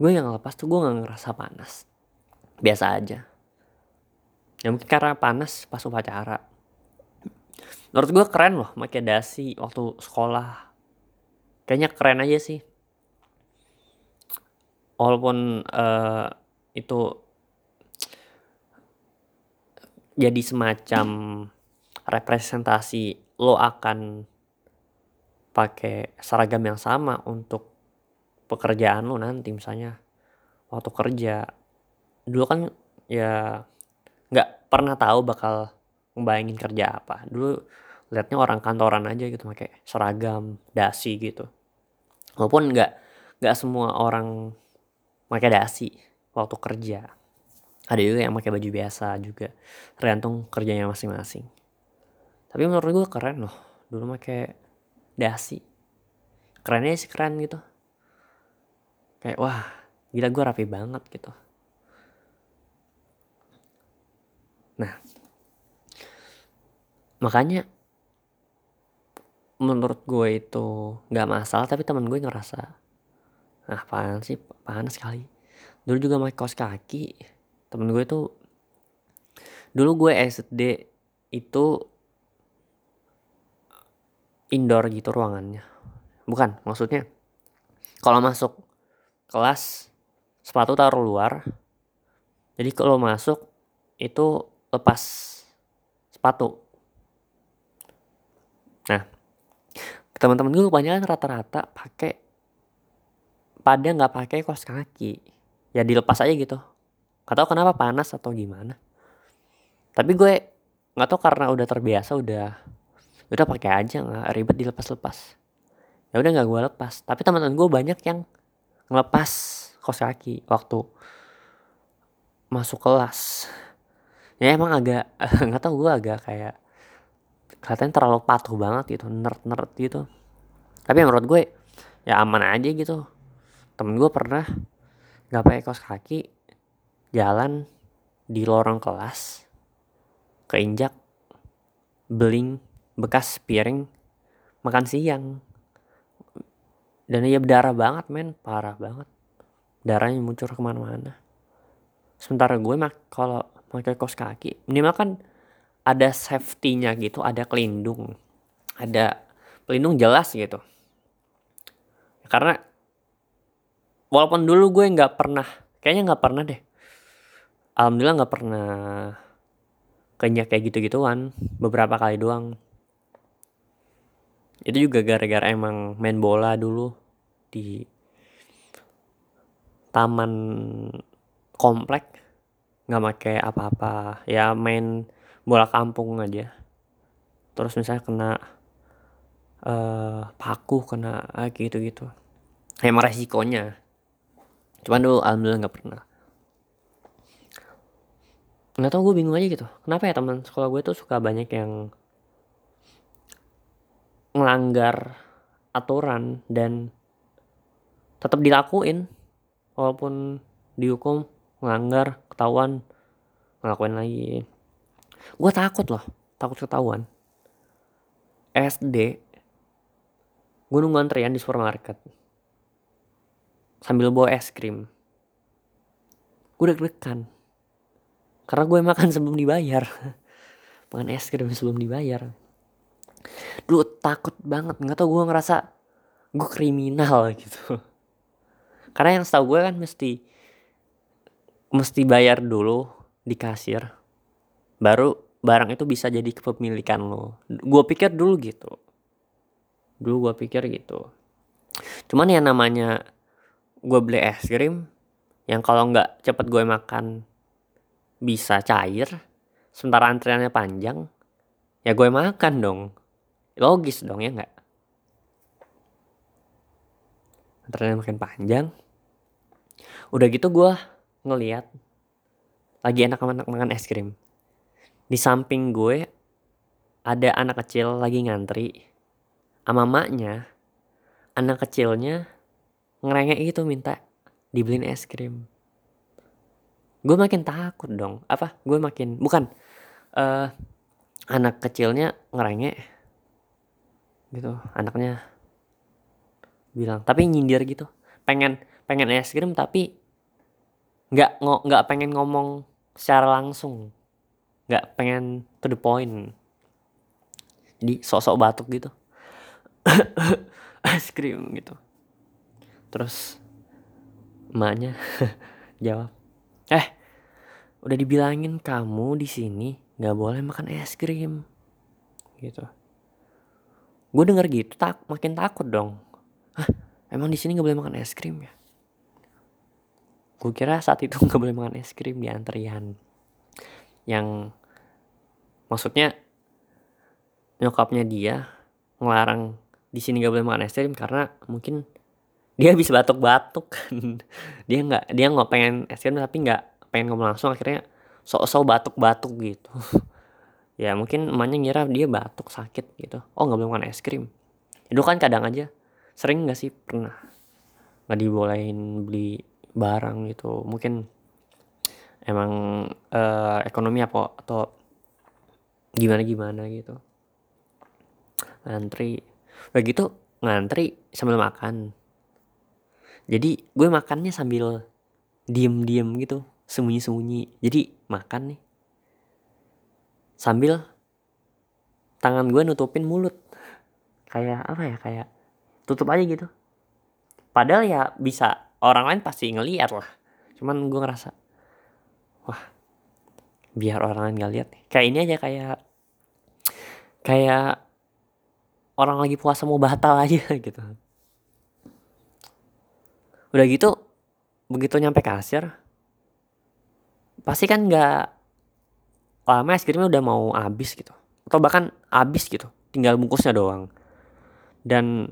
gue 0.01 0.09
yang 0.09 0.33
lepas 0.33 0.57
tuh 0.57 0.65
gue 0.65 0.81
nggak 0.81 1.05
ngerasa 1.05 1.29
panas. 1.37 1.85
Biasa 2.57 2.85
aja. 2.97 3.19
Ya 4.65 4.67
mungkin 4.73 4.89
karena 4.89 5.13
panas 5.13 5.69
pas 5.69 5.85
upacara 5.85 6.41
menurut 7.91 8.09
gue 8.11 8.25
keren 8.31 8.55
loh 8.59 8.71
pakai 8.75 9.03
dasi 9.03 9.55
waktu 9.59 9.99
sekolah. 9.99 10.71
Kayaknya 11.67 11.89
keren 11.91 12.23
aja 12.23 12.39
sih. 12.39 12.59
Walaupun 14.95 15.67
uh, 15.67 16.27
itu 16.75 16.99
jadi 20.15 20.41
semacam 20.43 21.07
representasi 22.05 23.17
lo 23.41 23.57
akan 23.57 24.27
pakai 25.51 26.15
seragam 26.21 26.63
yang 26.63 26.79
sama 26.79 27.19
untuk 27.27 27.71
pekerjaan 28.47 29.07
lo 29.07 29.19
nanti 29.19 29.51
misalnya 29.51 29.99
waktu 30.71 30.89
kerja. 30.91 31.35
Dulu 32.23 32.45
kan 32.47 32.59
ya 33.11 33.65
nggak 34.31 34.71
pernah 34.71 34.95
tahu 34.95 35.19
bakal 35.27 35.73
ngebayangin 36.15 36.57
kerja 36.59 36.85
apa. 37.01 37.23
Dulu 37.27 37.59
liatnya 38.11 38.37
orang 38.37 38.59
kantoran 38.59 39.07
aja 39.07 39.25
gitu 39.31 39.47
pakai 39.47 39.71
seragam 39.87 40.59
dasi 40.75 41.15
gitu. 41.15 41.47
Walaupun 42.35 42.71
nggak 42.75 42.91
nggak 43.39 43.55
semua 43.55 43.95
orang 43.95 44.51
pakai 45.31 45.49
dasi 45.51 45.89
waktu 46.35 46.55
kerja. 46.59 47.01
Ada 47.87 48.01
juga 48.03 48.19
yang 48.23 48.35
pakai 48.35 48.51
baju 48.51 48.69
biasa 48.71 49.15
juga. 49.23 49.47
Tergantung 49.95 50.47
kerjanya 50.51 50.87
masing-masing. 50.87 51.47
Tapi 52.51 52.63
menurut 52.67 52.91
gue 52.91 53.07
keren 53.07 53.47
loh 53.47 53.55
dulu 53.87 54.15
pakai 54.15 54.51
dasi. 55.15 55.59
Kerennya 56.61 56.99
sih 56.99 57.07
keren 57.07 57.39
gitu. 57.39 57.59
Kayak 59.23 59.39
wah 59.39 59.63
gila 60.11 60.27
gue 60.27 60.43
rapi 60.43 60.65
banget 60.67 61.03
gitu. 61.07 61.31
Nah 64.79 64.99
makanya 67.21 67.69
menurut 69.61 70.01
gue 70.09 70.41
itu 70.41 70.97
nggak 71.13 71.29
masalah 71.29 71.69
tapi 71.69 71.85
teman 71.85 72.09
gue 72.09 72.17
ngerasa 72.17 72.59
ah 73.69 73.83
panas 73.85 74.25
sih? 74.25 74.41
Panas 74.65 74.97
sekali? 74.97 75.21
Dulu 75.85 75.97
juga 76.01 76.17
pakai 76.17 76.35
kaos 76.35 76.57
kaki 76.57 77.05
temen 77.69 77.93
gue 77.93 78.03
tuh 78.03 78.33
dulu 79.71 80.09
gue 80.09 80.11
SD 80.17 80.61
itu 81.31 81.65
indoor 84.51 84.89
gitu 84.91 85.13
ruangannya. 85.13 85.63
Bukan 86.25 86.59
maksudnya 86.65 87.05
kalau 88.01 88.17
masuk 88.17 88.57
kelas 89.29 89.93
sepatu 90.41 90.73
taruh 90.73 91.05
luar 91.05 91.45
jadi 92.57 92.73
kalau 92.73 92.97
masuk 92.97 93.45
itu 94.01 94.41
lepas 94.73 95.01
sepatu 96.09 96.70
nah 98.89 99.05
teman-teman 100.21 100.53
gue 100.53 100.69
kebanyakan 100.69 101.01
rata-rata 101.09 101.65
pakai 101.73 102.13
pada 103.65 103.89
nggak 103.89 104.13
pakai 104.13 104.45
kaos 104.45 104.61
kaki. 104.61 105.17
Ya 105.73 105.81
dilepas 105.81 106.21
aja 106.21 106.29
gitu. 106.29 106.61
Gak 107.25 107.35
tau 107.37 107.49
kenapa 107.49 107.73
panas 107.73 108.13
atau 108.13 108.29
gimana. 108.29 108.77
Tapi 109.97 110.13
gue 110.13 110.33
nggak 110.93 111.09
tau 111.09 111.17
karena 111.17 111.49
udah 111.49 111.65
terbiasa 111.65 112.13
udah 112.21 112.53
udah 113.33 113.45
pakai 113.49 113.71
aja 113.81 113.97
nggak 114.05 114.25
ribet 114.37 114.55
dilepas-lepas. 114.61 115.17
Ya 116.13 116.21
udah 116.21 116.29
nggak 116.37 116.47
gue 116.53 116.59
lepas. 116.69 116.93
Tapi 117.01 117.21
teman-teman 117.25 117.57
gue 117.57 117.67
banyak 117.67 117.97
yang 118.05 118.21
ngelepas 118.93 119.29
kaos 119.81 120.05
kaki 120.05 120.45
waktu 120.45 120.85
masuk 122.53 122.77
kelas. 122.77 123.49
Ya 124.37 124.53
emang 124.53 124.69
agak 124.69 125.09
nggak 125.49 125.61
tau 125.65 125.73
gue 125.81 125.89
agak 125.89 126.29
kayak 126.29 126.60
kelihatannya 127.61 127.93
terlalu 127.93 128.19
patuh 128.25 128.57
banget 128.57 128.97
gitu 128.97 129.05
nerd 129.07 129.41
nerd 129.45 129.71
gitu. 129.77 130.09
Tapi 130.81 130.99
menurut 131.05 131.25
gue 131.29 131.41
ya 132.03 132.19
aman 132.19 132.41
aja 132.41 132.69
gitu. 132.73 133.05
Temen 133.77 133.95
gue 134.01 134.09
pernah 134.09 134.43
nggak 135.29 135.43
pakai 135.45 135.61
kaos 135.63 135.81
kaki 135.81 136.19
jalan 137.15 137.69
di 138.27 138.43
lorong 138.43 138.81
kelas 138.83 139.47
keinjak 140.51 140.91
beling 142.11 142.59
bekas 142.99 143.39
piring 143.45 143.87
makan 144.65 144.85
siang. 144.89 145.39
Dan 147.11 147.27
dia 147.27 147.43
berdarah 147.43 147.75
banget 147.75 148.05
men. 148.07 148.33
Parah 148.39 148.75
banget. 148.79 149.07
Darahnya 149.83 150.23
muncul 150.23 150.47
ke 150.47 150.61
mana-mana. 150.63 151.19
Sementara 152.15 152.55
gue 152.55 152.75
mak 152.77 152.95
kalau 153.11 153.43
pakai 153.71 153.95
kaos 153.95 154.19
kaki 154.19 154.67
minimal 154.67 154.93
kan 154.93 155.09
ada 155.81 156.09
safety-nya 156.13 156.93
gitu 156.97 157.25
ada 157.25 157.45
pelindung. 157.45 158.17
Ada 158.77 159.21
pelindung 159.65 159.97
jelas 159.97 160.33
gitu. 160.33 160.61
Karena 162.29 162.55
walaupun 164.11 164.47
dulu 164.47 164.81
gue 164.81 164.85
nggak 164.93 165.15
pernah 165.19 165.47
kayaknya 165.81 166.13
nggak 166.13 166.23
pernah 166.23 166.43
deh. 166.45 166.61
Alhamdulillah 167.75 168.17
nggak 168.21 168.33
pernah 168.33 168.69
kenyak 170.21 170.47
kayak 170.53 170.69
gitu-gituan 170.69 171.33
beberapa 171.57 171.97
kali 171.97 172.21
doang. 172.21 172.53
Itu 174.61 174.77
juga 174.77 175.01
gara-gara 175.01 175.49
emang 175.49 175.97
main 175.97 176.21
bola 176.21 176.53
dulu 176.53 176.93
di 177.49 177.81
taman 179.89 180.33
komplek. 181.57 182.05
Nggak 182.85 183.03
pakai 183.11 183.35
apa-apa. 183.41 184.21
Ya 184.29 184.53
main 184.53 185.09
bola 185.47 185.65
kampung 185.69 186.19
aja. 186.21 186.53
Terus 187.57 187.73
misalnya 187.75 188.03
kena 188.03 188.31
uh, 189.65 190.21
paku 190.39 190.85
kena 190.87 191.27
gitu 191.53 191.77
gitu 191.81 192.05
emang 192.89 193.05
resikonya. 193.05 193.77
Cuman 194.81 195.01
dulu 195.05 195.19
alhamdulillah 195.21 195.59
nggak 195.61 195.75
pernah. 195.77 196.01
Nggak 198.81 198.91
tau 198.91 199.01
gue 199.05 199.13
bingung 199.13 199.37
aja 199.37 199.47
gitu. 199.47 199.67
Kenapa 199.85 200.09
ya 200.09 200.13
teman? 200.17 200.41
Sekolah 200.41 200.67
gue 200.73 200.81
tuh 200.81 200.97
suka 200.97 201.21
banyak 201.21 201.49
yang 201.53 201.93
ngelanggar 204.33 205.21
aturan 205.71 206.41
dan 206.49 206.89
tetap 208.17 208.41
dilakuin. 208.41 209.05
Walaupun 209.77 210.41
dihukum 210.75 211.29
ngelanggar 211.61 212.17
ketahuan 212.33 212.81
ngelakuin 213.61 213.95
lagi 213.95 214.25
gue 215.39 215.51
takut 215.53 215.87
loh 215.87 216.03
takut 216.41 216.57
ketahuan. 216.57 217.05
SD 218.57 219.21
gue 220.71 220.79
nunggu 220.81 220.97
antrian 220.97 221.29
di 221.29 221.37
supermarket. 221.37 222.01
Sambil 223.85 224.09
bawa 224.09 224.33
es 224.33 224.49
krim. 224.49 224.89
Gue 226.57 226.73
deg-degan. 226.73 227.29
Karena 228.49 228.65
gue 228.65 228.79
makan 228.81 229.09
sebelum 229.13 229.37
dibayar. 229.37 229.85
Makan 230.89 231.07
es 231.13 231.29
krim 231.29 231.53
sebelum 231.53 231.77
dibayar. 231.77 232.33
Dulu 233.69 234.01
takut 234.01 234.33
banget 234.41 234.81
nggak 234.81 234.97
tau 234.97 235.11
gue 235.11 235.23
ngerasa 235.29 235.55
gue 236.33 236.47
kriminal 236.49 237.29
gitu. 237.41 237.77
Karena 238.97 239.21
yang 239.21 239.25
setahu 239.27 239.55
gue 239.55 239.59
kan 239.69 239.75
mesti 239.77 240.11
mesti 241.71 242.01
bayar 242.03 242.43
dulu 242.43 242.89
di 243.23 243.37
kasir 243.39 244.00
baru 244.81 245.13
barang 245.45 245.77
itu 245.77 245.85
bisa 245.85 246.09
jadi 246.09 246.25
kepemilikan 246.33 247.05
lo. 247.05 247.37
Gue 247.45 247.85
pikir 247.85 248.09
dulu 248.09 248.41
gitu. 248.41 248.81
Dulu 250.01 250.29
gue 250.29 250.33
pikir 250.45 250.65
gitu. 250.73 251.05
Cuman 252.09 252.33
ya 252.33 252.41
namanya 252.41 253.05
gue 253.81 253.99
beli 254.01 254.17
es 254.21 254.41
krim 254.45 254.89
yang 255.45 255.61
kalau 255.61 255.89
nggak 255.93 256.25
cepet 256.25 256.45
gue 256.49 256.63
makan 256.65 257.25
bisa 258.21 258.61
cair 258.61 259.09
sementara 259.73 260.13
antriannya 260.13 260.53
panjang 260.53 261.05
ya 261.85 261.93
gue 261.93 262.07
makan 262.09 262.53
dong. 262.57 262.79
Logis 263.61 264.01
dong 264.01 264.25
ya 264.25 264.33
nggak? 264.33 264.53
Antriannya 267.69 267.97
makin 268.01 268.17
panjang. 268.17 268.65
Udah 270.09 270.27
gitu 270.29 270.49
gue 270.49 270.73
ngeliat 271.21 271.69
lagi 272.81 273.05
enak 273.05 273.21
anak 273.21 273.45
makan 273.45 273.69
es 273.69 273.85
krim 273.85 274.17
di 275.11 275.19
samping 275.19 275.75
gue 275.75 276.07
ada 277.03 277.35
anak 277.35 277.59
kecil 277.67 277.99
lagi 277.99 278.23
ngantri. 278.23 278.87
Sama 279.67 279.83
maknya 279.83 280.47
anak 281.35 281.67
kecilnya 281.67 282.31
ngerengek 283.03 283.43
gitu 283.43 283.67
minta 283.67 283.99
dibeliin 284.55 284.87
es 284.87 285.03
krim. 285.03 285.51
Gue 287.03 287.19
makin 287.19 287.43
takut 287.43 287.91
dong. 287.91 288.23
Apa? 288.31 288.55
Gue 288.63 288.79
makin 288.79 289.19
bukan 289.19 289.51
uh, 290.15 290.47
anak 291.27 291.59
kecilnya 291.59 292.15
ngerengek 292.31 292.79
gitu. 294.31 294.63
Anaknya 294.71 295.27
bilang 296.71 297.03
tapi 297.03 297.27
nyindir 297.27 297.67
gitu. 297.67 297.83
Pengen 298.23 298.63
pengen 298.87 299.11
es 299.11 299.35
krim 299.35 299.51
tapi 299.51 299.91
nggak 301.11 301.43
nggak 301.43 301.83
pengen 301.91 302.15
ngomong 302.15 302.63
secara 302.95 303.27
langsung 303.27 303.91
nggak 304.71 304.95
pengen 304.95 305.43
to 305.59 305.67
the 305.67 305.75
point. 305.75 306.31
Jadi 307.83 307.99
sosok 307.99 308.39
batuk 308.39 308.71
gitu. 308.71 308.87
Es 310.87 311.11
krim 311.11 311.51
gitu. 311.51 311.75
Terus 312.87 313.35
emaknya 314.51 314.95
jawab 315.83 316.11
eh 316.71 316.87
udah 317.83 317.97
dibilangin 317.99 318.59
kamu 318.59 319.19
di 319.19 319.27
sini 319.27 319.69
nggak 319.99 320.15
boleh 320.15 320.39
makan 320.39 320.71
es 320.71 320.95
krim. 320.95 321.43
Gitu. 322.39 322.63
Gue 324.11 324.23
denger 324.23 324.47
gitu 324.47 324.73
tak 324.79 325.03
makin 325.11 325.35
takut 325.35 325.67
dong. 325.67 325.99
Hah, 326.55 326.67
emang 327.11 327.27
di 327.27 327.37
sini 327.37 327.53
nggak 327.53 327.67
boleh 327.67 327.79
makan 327.83 327.95
es 327.99 328.15
krim 328.15 328.39
ya? 328.39 328.51
Gue 330.41 330.55
kira 330.55 330.79
saat 330.79 331.03
itu 331.03 331.19
nggak 331.27 331.37
boleh 331.37 331.53
makan 331.53 331.75
es 331.77 331.91
krim 331.91 332.17
di 332.17 332.31
antrian 332.31 332.95
yang 334.09 334.49
maksudnya 335.71 336.11
nyokapnya 337.63 338.03
dia 338.03 338.35
ngelarang 338.99 339.55
di 339.87 340.03
sini 340.03 340.19
nggak 340.19 340.33
boleh 340.35 340.45
makan 340.45 340.67
es 340.67 340.75
krim 340.75 340.91
karena 340.91 341.31
mungkin 341.47 341.87
dia 342.59 342.75
habis 342.75 342.91
batuk-batuk 342.91 343.73
kan. 343.73 344.21
Dia 344.69 344.85
nggak 344.85 345.17
dia 345.17 345.27
nggak 345.33 345.49
pengen 345.49 345.89
es 345.89 346.03
krim 346.03 346.13
tapi 346.13 346.45
nggak 346.45 346.61
pengen 346.93 347.09
ngomong 347.09 347.33
langsung 347.33 347.49
akhirnya 347.49 347.81
sok-sok 348.27 348.63
batuk-batuk 348.67 349.33
gitu. 349.39 349.71
Ya 350.79 350.97
mungkin 350.97 351.29
emaknya 351.29 351.61
ngira 351.61 351.81
dia 351.85 352.09
batuk 352.09 352.49
sakit 352.49 352.97
gitu. 352.97 353.21
Oh 353.37 353.45
nggak 353.45 353.59
boleh 353.61 353.69
makan 353.69 353.85
es 353.85 354.01
krim. 354.01 354.33
Itu 354.89 355.05
kan 355.05 355.21
kadang 355.21 355.45
aja. 355.45 355.69
Sering 356.17 356.49
nggak 356.49 356.57
sih? 356.57 356.73
Pernah. 356.73 357.13
Nggak 358.09 358.17
dibolehin 358.17 359.05
beli 359.05 359.45
barang 359.77 360.33
gitu. 360.33 360.65
Mungkin 360.65 361.05
emang 362.25 362.51
uh, 362.89 363.59
ekonomi 363.61 364.01
apa 364.01 364.33
atau 364.41 364.80
gimana 365.95 366.21
gimana 366.23 366.61
gitu. 366.71 366.95
Ngantri. 368.63 369.21
Udah 369.71 369.81
gitu 369.83 370.03
ngantri 370.41 370.97
sambil 371.13 371.37
makan. 371.37 371.93
Jadi 373.29 373.63
gue 373.71 373.87
makannya 373.87 374.33
sambil 374.33 374.83
diem 375.45 375.85
diem 375.85 376.09
gitu 376.17 376.43
sembunyi 376.65 376.99
sembunyi 377.03 377.41
jadi 377.59 377.81
makan 378.07 378.41
nih. 378.55 378.59
Sambil 380.39 380.81
tangan 382.23 382.49
gue 382.49 382.61
nutupin 382.65 383.05
mulut. 383.05 383.35
Kayak 384.31 384.63
apa 384.63 384.81
ya 384.87 384.95
kayak 384.97 385.27
tutup 385.85 386.07
aja 386.09 386.23
gitu. 386.23 386.47
Padahal 387.51 387.83
ya 387.83 388.01
bisa 388.15 388.71
orang 388.79 389.11
lain 389.11 389.21
pasti 389.21 389.51
ngeliat 389.51 389.91
lah. 389.91 390.07
Cuman 390.55 390.87
gue 390.87 390.99
ngerasa 390.99 391.40
biar 393.71 394.03
orang 394.03 394.35
lain 394.35 394.41
gak 394.41 394.51
lihat 394.51 394.67
kayak 394.91 395.05
ini 395.07 395.17
aja 395.23 395.35
kayak 395.39 395.75
kayak 397.23 397.79
orang 398.99 399.17
lagi 399.21 399.39
puasa 399.39 399.63
mau 399.63 399.79
batal 399.81 400.17
aja 400.19 400.41
gitu. 400.67 400.81
Udah 403.51 403.65
gitu 403.67 403.89
begitu 404.71 404.95
nyampe 405.03 405.19
kasir 405.19 405.75
pasti 407.43 407.67
kan 407.67 407.83
nggak 407.89 408.23
lama 409.43 409.71
es 409.75 409.83
krimnya 409.83 410.07
udah 410.07 410.23
mau 410.23 410.43
habis 410.53 410.93
gitu. 410.93 411.11
Atau 411.47 411.59
bahkan 411.59 411.91
habis 412.11 412.47
gitu 412.47 412.69
tinggal 412.91 413.15
bungkusnya 413.15 413.55
doang. 413.55 413.87
Dan 414.81 415.27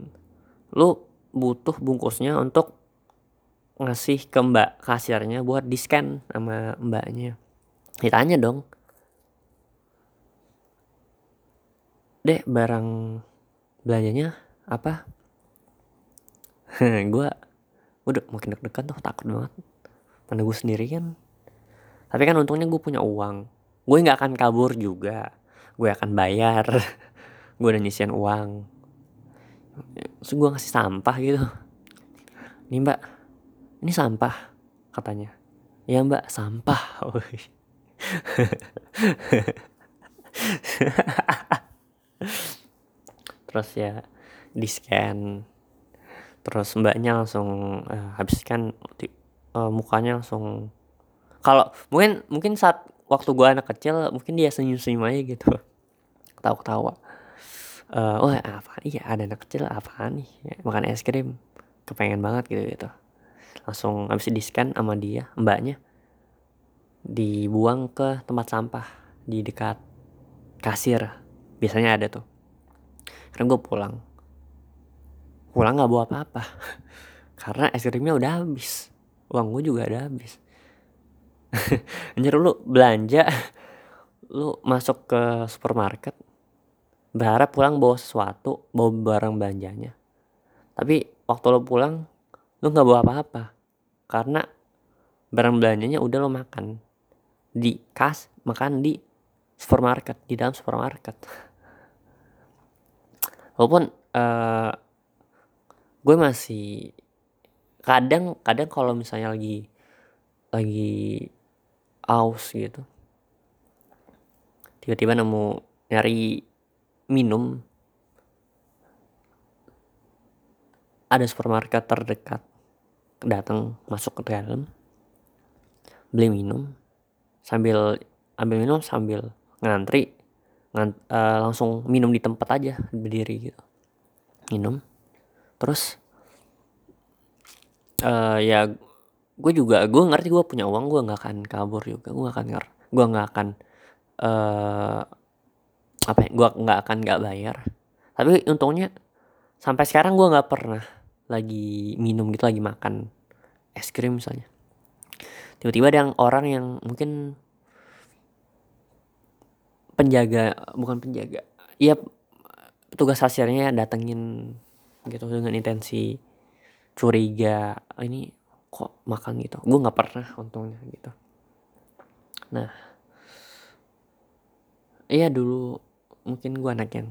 lu 0.74 0.98
butuh 1.34 1.78
bungkusnya 1.78 2.38
untuk 2.38 2.74
ngasih 3.80 4.28
ke 4.28 4.40
mbak 4.44 4.84
kasirnya 4.84 5.40
buat 5.40 5.64
di 5.64 5.80
scan 5.80 6.20
sama 6.28 6.76
mbaknya 6.84 7.40
ditanya 8.00 8.40
dong. 8.40 8.64
Deh 12.24 12.44
barang 12.44 12.88
belanjanya 13.84 14.36
apa? 14.68 15.08
Gue 17.14 17.28
udah 18.08 18.24
makin 18.32 18.56
deg-degan 18.56 18.90
tuh 18.90 19.00
takut 19.04 19.28
banget. 19.28 19.54
Mana 20.30 20.42
gue 20.46 20.56
sendiri 20.56 20.86
kan. 20.90 21.18
Tapi 22.10 22.24
kan 22.26 22.38
untungnya 22.38 22.66
gue 22.66 22.82
punya 22.82 23.02
uang. 23.02 23.46
Gue 23.86 23.98
nggak 24.02 24.18
akan 24.22 24.34
kabur 24.38 24.74
juga. 24.78 25.34
Gue 25.78 25.90
akan 25.90 26.14
bayar. 26.14 26.66
Gue 27.60 27.76
udah 27.76 27.82
nyisian 27.82 28.14
uang. 28.16 28.64
Terus 30.24 30.32
gue 30.32 30.48
ngasih 30.48 30.72
sampah 30.72 31.16
gitu. 31.20 31.44
Ini 32.72 32.78
mbak. 32.80 33.00
Ini 33.84 33.92
sampah 33.92 34.36
katanya. 34.96 35.36
Ya 35.90 36.00
mbak. 36.06 36.32
Sampah 36.32 37.04
terus 43.50 43.70
ya 43.76 44.04
di 44.56 44.68
scan. 44.68 45.44
Terus 46.44 46.76
mbaknya 46.80 47.14
langsung 47.20 47.82
uh, 47.86 48.12
habis 48.16 48.44
kan 48.48 48.74
uh, 49.54 49.70
mukanya 49.70 50.14
langsung 50.22 50.72
kalau 51.44 51.72
mungkin 51.92 52.24
mungkin 52.28 52.58
saat 52.60 52.84
waktu 53.08 53.34
gua 53.36 53.52
anak 53.56 53.68
kecil 53.72 54.12
mungkin 54.12 54.36
dia 54.40 54.52
senyum-senyum 54.52 55.04
aja 55.08 55.22
gitu. 55.24 55.52
Ketawa-ketawa. 56.40 56.94
Uh, 57.90 58.22
oh 58.22 58.30
apa 58.30 58.78
iya 58.86 59.02
ada 59.02 59.26
anak 59.26 59.50
kecil 59.50 59.66
apa 59.66 60.14
nih 60.14 60.30
makan 60.62 60.86
es 60.88 61.04
krim. 61.04 61.38
Kepengen 61.90 62.22
banget 62.22 62.46
gitu 62.54 62.70
gitu 62.70 62.86
langsung 63.70 64.10
habis 64.10 64.30
di 64.30 64.42
scan 64.42 64.74
sama 64.74 64.98
dia 64.98 65.30
mbaknya 65.38 65.78
dibuang 67.04 67.88
ke 67.92 68.24
tempat 68.28 68.48
sampah 68.52 68.88
di 69.24 69.40
dekat 69.46 69.80
kasir. 70.60 71.06
Biasanya 71.60 71.96
ada 72.00 72.08
tuh. 72.12 72.26
Karena 73.32 73.46
gue 73.56 73.60
pulang. 73.62 73.94
Pulang 75.52 75.74
nggak 75.76 75.92
bawa 75.92 76.04
apa-apa. 76.08 76.44
Karena 77.42 77.72
es 77.72 77.88
krimnya 77.88 78.16
udah 78.16 78.44
habis. 78.44 78.92
Uang 79.32 79.56
gue 79.56 79.72
juga 79.72 79.88
udah 79.88 80.02
habis. 80.08 80.40
Anjir 82.16 82.36
lu 82.38 82.60
belanja 82.62 83.26
lu 84.36 84.62
masuk 84.62 85.10
ke 85.10 85.22
supermarket 85.50 86.14
berharap 87.10 87.50
pulang 87.50 87.82
bawa 87.82 87.98
sesuatu 87.98 88.70
bawa 88.70 88.94
barang 88.94 89.34
belanjanya. 89.40 89.98
Tapi 90.78 91.26
waktu 91.26 91.46
lu 91.50 91.62
pulang 91.66 92.06
lu 92.62 92.68
nggak 92.70 92.88
bawa 92.88 93.00
apa-apa. 93.02 93.44
Karena 94.10 94.42
barang 95.30 95.56
belanjanya 95.62 96.02
udah 96.02 96.18
lo 96.22 96.30
makan 96.30 96.89
di 97.54 97.82
kas 97.94 98.30
makan 98.46 98.82
di 98.86 98.98
supermarket 99.60 100.18
di 100.26 100.36
dalam 100.40 100.56
supermarket. 100.56 101.16
Walaupun 103.60 103.92
uh, 104.16 104.72
gue 106.00 106.16
masih 106.16 106.96
kadang 107.84 108.40
kadang 108.46 108.70
kalau 108.72 108.96
misalnya 108.96 109.36
lagi 109.36 109.68
lagi 110.50 111.28
aus 112.08 112.56
gitu 112.56 112.82
tiba-tiba 114.82 115.14
nemu 115.14 115.62
nyari 115.92 116.42
minum 117.12 117.60
ada 121.10 121.26
supermarket 121.26 121.84
terdekat 121.90 122.42
datang 123.22 123.76
masuk 123.92 124.22
ke 124.22 124.32
dalam 124.32 124.70
beli 126.14 126.32
minum 126.32 126.79
sambil 127.50 127.98
ambil 128.38 128.58
minum 128.62 128.80
sambil 128.86 129.34
ngantri 129.66 130.14
ngan, 130.70 130.94
uh, 131.10 131.50
langsung 131.50 131.82
minum 131.90 132.14
di 132.14 132.22
tempat 132.22 132.46
aja 132.62 132.78
berdiri 132.94 133.50
gitu. 133.50 133.62
Minum. 134.54 134.86
Terus 135.58 135.98
uh, 138.06 138.38
ya 138.38 138.70
gue 139.40 139.52
juga 139.58 139.90
gue 139.90 140.04
ngerti 140.14 140.30
gue 140.30 140.44
punya 140.46 140.70
uang 140.70 140.94
gue 140.94 141.02
nggak 141.10 141.20
akan 141.26 141.38
kabur 141.50 141.82
juga 141.82 142.14
gue 142.14 142.28
akan 142.28 142.46
nger 142.52 142.66
gue 142.92 143.06
nggak 143.08 143.28
akan 143.34 143.48
uh, 144.20 145.02
apa 146.06 146.20
ya 146.22 146.30
gue 146.30 146.48
nggak 146.54 146.78
akan 146.86 146.98
nggak 147.02 147.20
bayar. 147.26 147.58
Tapi 148.14 148.46
untungnya 148.46 148.94
sampai 149.58 149.90
sekarang 149.90 150.14
gue 150.14 150.28
nggak 150.30 150.48
pernah 150.54 150.86
lagi 151.26 151.98
minum 151.98 152.30
gitu 152.30 152.46
lagi 152.46 152.62
makan 152.62 153.10
es 153.74 153.90
krim 153.94 154.18
misalnya 154.18 154.50
tiba-tiba 155.60 155.92
ada 155.92 156.00
yang 156.08 156.12
orang 156.16 156.46
yang 156.48 156.66
mungkin 156.82 157.36
penjaga 160.00 160.56
bukan 160.80 161.04
penjaga. 161.04 161.44
Ya 161.76 162.00
petugas 162.88 163.20
kasirnya 163.20 163.76
datengin 163.76 164.56
gitu 165.08 165.28
dengan 165.28 165.52
intensi 165.52 166.16
curiga 166.96 167.76
ah, 167.76 168.04
ini 168.04 168.32
kok 168.72 169.04
makan 169.04 169.44
gitu? 169.44 169.60
Gue 169.64 169.80
nggak 169.84 169.98
pernah 170.00 170.28
untungnya 170.40 170.80
gitu. 170.88 171.12
Nah 172.56 172.72
iya 175.12 175.28
dulu 175.28 175.80
mungkin 176.24 176.56
gue 176.56 176.72
anak 176.72 176.92
yang 176.96 177.10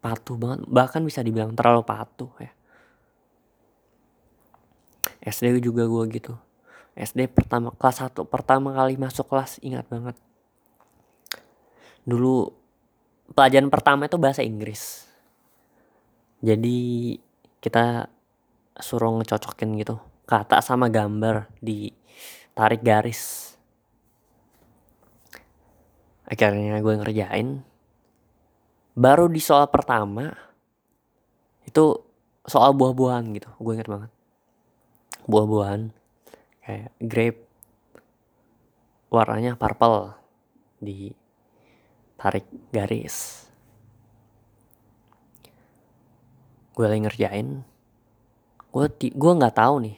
patuh 0.00 0.36
banget 0.36 0.64
bahkan 0.68 1.04
bisa 1.04 1.20
dibilang 1.20 1.52
terlalu 1.52 1.84
patuh 1.84 2.32
ya. 2.40 2.52
SD 5.24 5.64
juga 5.64 5.88
gue 5.88 6.04
gitu 6.12 6.36
SD 6.94 7.26
pertama 7.26 7.74
kelas 7.74 8.06
1 8.06 8.22
pertama 8.30 8.70
kali 8.70 8.94
masuk 8.94 9.26
kelas 9.26 9.58
ingat 9.66 9.86
banget. 9.90 10.14
Dulu 12.06 12.54
pelajaran 13.34 13.66
pertama 13.66 14.06
itu 14.06 14.14
bahasa 14.14 14.46
Inggris. 14.46 15.02
Jadi 16.38 17.16
kita 17.58 18.06
suruh 18.78 19.10
ngecocokin 19.18 19.74
gitu 19.80 19.98
kata 20.28 20.62
sama 20.62 20.86
gambar 20.86 21.50
di 21.58 21.90
tarik 22.54 22.86
garis. 22.86 23.54
Akhirnya 26.30 26.78
gue 26.78 26.94
ngerjain. 26.94 27.48
Baru 28.94 29.26
di 29.26 29.42
soal 29.42 29.66
pertama 29.66 30.30
itu 31.66 31.98
soal 32.46 32.70
buah-buahan 32.76 33.24
gitu 33.34 33.50
gue 33.58 33.72
inget 33.74 33.90
banget. 33.90 34.10
Buah-buahan 35.26 36.03
kayak 36.64 36.90
grape. 36.98 37.40
Warnanya 39.12 39.54
purple 39.54 40.10
di 40.82 41.14
tarik 42.18 42.48
garis. 42.74 43.46
Gue 46.74 46.86
lagi 46.90 47.06
ngerjain. 47.06 47.62
Gue 48.74 48.90
gue 48.98 49.32
nggak 49.38 49.54
tahu 49.54 49.74
nih. 49.86 49.96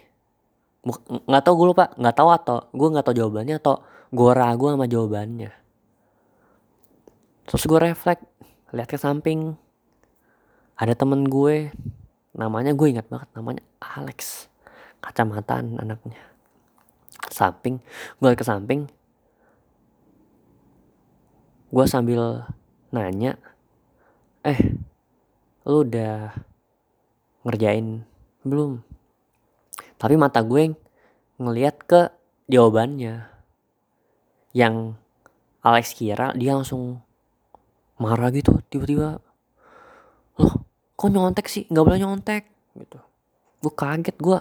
Nggak 1.25 1.43
tahu 1.49 1.55
gue 1.57 1.69
lupa. 1.73 1.85
Nggak 1.97 2.17
tahu 2.19 2.29
atau 2.29 2.57
gue 2.77 2.89
nggak 2.93 3.05
tahu 3.09 3.17
jawabannya 3.17 3.57
atau 3.57 3.81
gue 4.13 4.31
ragu 4.37 4.69
sama 4.69 4.85
jawabannya. 4.85 5.51
Terus 7.49 7.63
gue 7.65 7.79
refleks 7.81 8.27
lihat 8.77 8.91
ke 8.93 9.01
samping. 9.01 9.57
Ada 10.77 10.93
temen 10.93 11.25
gue. 11.25 11.73
Namanya 12.37 12.77
gue 12.77 12.93
ingat 12.93 13.09
banget 13.09 13.33
namanya 13.33 13.65
Alex. 13.81 14.53
Kacamataan 15.01 15.81
anaknya 15.81 16.36
samping 17.33 17.83
gue 18.21 18.31
ke 18.35 18.45
samping. 18.45 18.89
Gue 21.71 21.85
sambil 21.91 22.47
nanya 22.95 23.37
eh 24.47 24.79
lu 25.67 25.83
udah 25.83 26.33
ngerjain 27.43 28.07
belum? 28.47 28.83
Tapi 29.99 30.15
mata 30.15 30.41
gue 30.47 30.73
ngeliat 31.37 31.77
ke 31.85 32.09
jawabannya 32.47 33.27
yang 34.57 34.97
Alex 35.67 35.99
kira 35.99 36.31
dia 36.39 36.55
langsung 36.55 37.03
marah 37.99 38.31
gitu 38.31 38.63
tiba-tiba 38.71 39.19
loh 40.39 40.55
kok 40.97 41.11
nyontek 41.11 41.47
sih? 41.51 41.67
Nggak 41.69 41.85
boleh 41.85 42.01
nyontek 42.01 42.45
gitu. 42.79 42.99
Gue 43.61 43.73
kaget 43.73 44.17
gue 44.17 44.39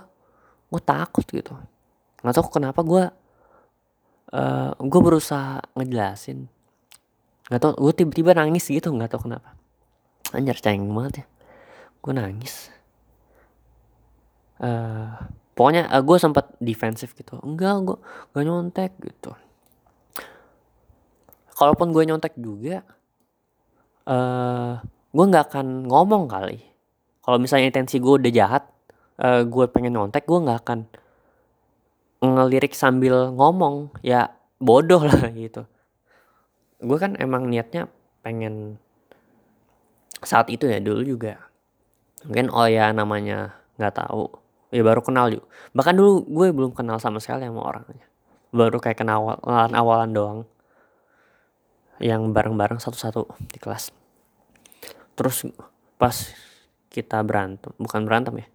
gue 0.70 0.82
takut 0.84 1.26
gitu 1.26 1.56
nggak 2.26 2.42
tahu 2.42 2.58
kenapa 2.58 2.82
gue 2.82 3.04
uh, 4.34 4.74
gue 4.82 5.02
berusaha 5.06 5.62
ngejelasin. 5.78 6.50
Nggak 7.54 7.62
tau 7.62 7.72
gue 7.78 7.94
tiba-tiba 7.94 8.34
nangis 8.34 8.66
gitu 8.66 8.90
nggak 8.90 9.14
tau 9.14 9.22
kenapa. 9.22 9.54
Anjir 10.34 10.58
cengeng 10.58 10.90
banget 10.90 11.22
ya. 11.22 11.26
Gue 12.02 12.14
nangis. 12.18 12.74
Uh, 14.58 15.14
pokoknya 15.54 15.86
uh, 15.94 16.02
gue 16.02 16.18
sempat 16.18 16.50
defensif 16.58 17.14
gitu. 17.14 17.38
Enggak 17.46 17.86
gue 17.86 17.98
gak 18.34 18.44
nyontek 18.44 18.92
gitu. 19.06 19.38
Kalaupun 21.54 21.94
gue 21.94 22.04
nyontek 22.10 22.34
juga 22.36 22.82
uh, 24.10 24.82
gue 25.14 25.26
nggak 25.30 25.54
akan 25.54 25.86
ngomong 25.86 26.26
kali. 26.26 26.60
Kalau 27.22 27.38
misalnya 27.38 27.70
intensi 27.70 28.02
gue 28.02 28.14
udah 28.18 28.34
jahat 28.34 28.64
uh, 29.22 29.46
gue 29.46 29.66
pengen 29.70 29.94
nyontek 29.94 30.26
gue 30.26 30.40
nggak 30.42 30.60
akan 30.66 30.90
ngelirik 32.24 32.72
sambil 32.72 33.32
ngomong 33.34 33.92
ya 34.00 34.32
bodoh 34.62 35.04
lah 35.04 35.32
gitu. 35.36 35.68
Gue 36.80 36.98
kan 37.00 37.16
emang 37.20 37.48
niatnya 37.48 37.88
pengen 38.22 38.78
saat 40.24 40.50
itu 40.52 40.68
ya 40.68 40.80
dulu 40.80 41.02
juga. 41.04 41.50
Mungkin 42.26 42.50
oh 42.52 42.68
ya 42.68 42.92
namanya 42.92 43.56
nggak 43.80 43.96
tahu. 43.96 44.32
Ya 44.74 44.82
baru 44.82 45.02
kenal 45.06 45.32
yuk. 45.32 45.46
Bahkan 45.72 45.96
dulu 45.96 46.26
gue 46.26 46.48
belum 46.52 46.72
kenal 46.74 46.98
sama 47.00 47.22
sekali 47.22 47.46
sama 47.48 47.62
orangnya. 47.64 48.06
Baru 48.56 48.80
kayak 48.80 49.00
kenal 49.00 49.40
awalan 49.44 49.74
awalan 49.76 50.12
doang. 50.12 50.40
Yang 52.02 52.28
bareng-bareng 52.36 52.80
satu-satu 52.84 53.28
di 53.56 53.60
kelas. 53.62 53.92
Terus 55.16 55.48
pas 55.96 56.16
kita 56.96 57.20
berantem 57.28 57.76
bukan 57.76 58.08
berantem 58.08 58.40
ya 58.40 58.48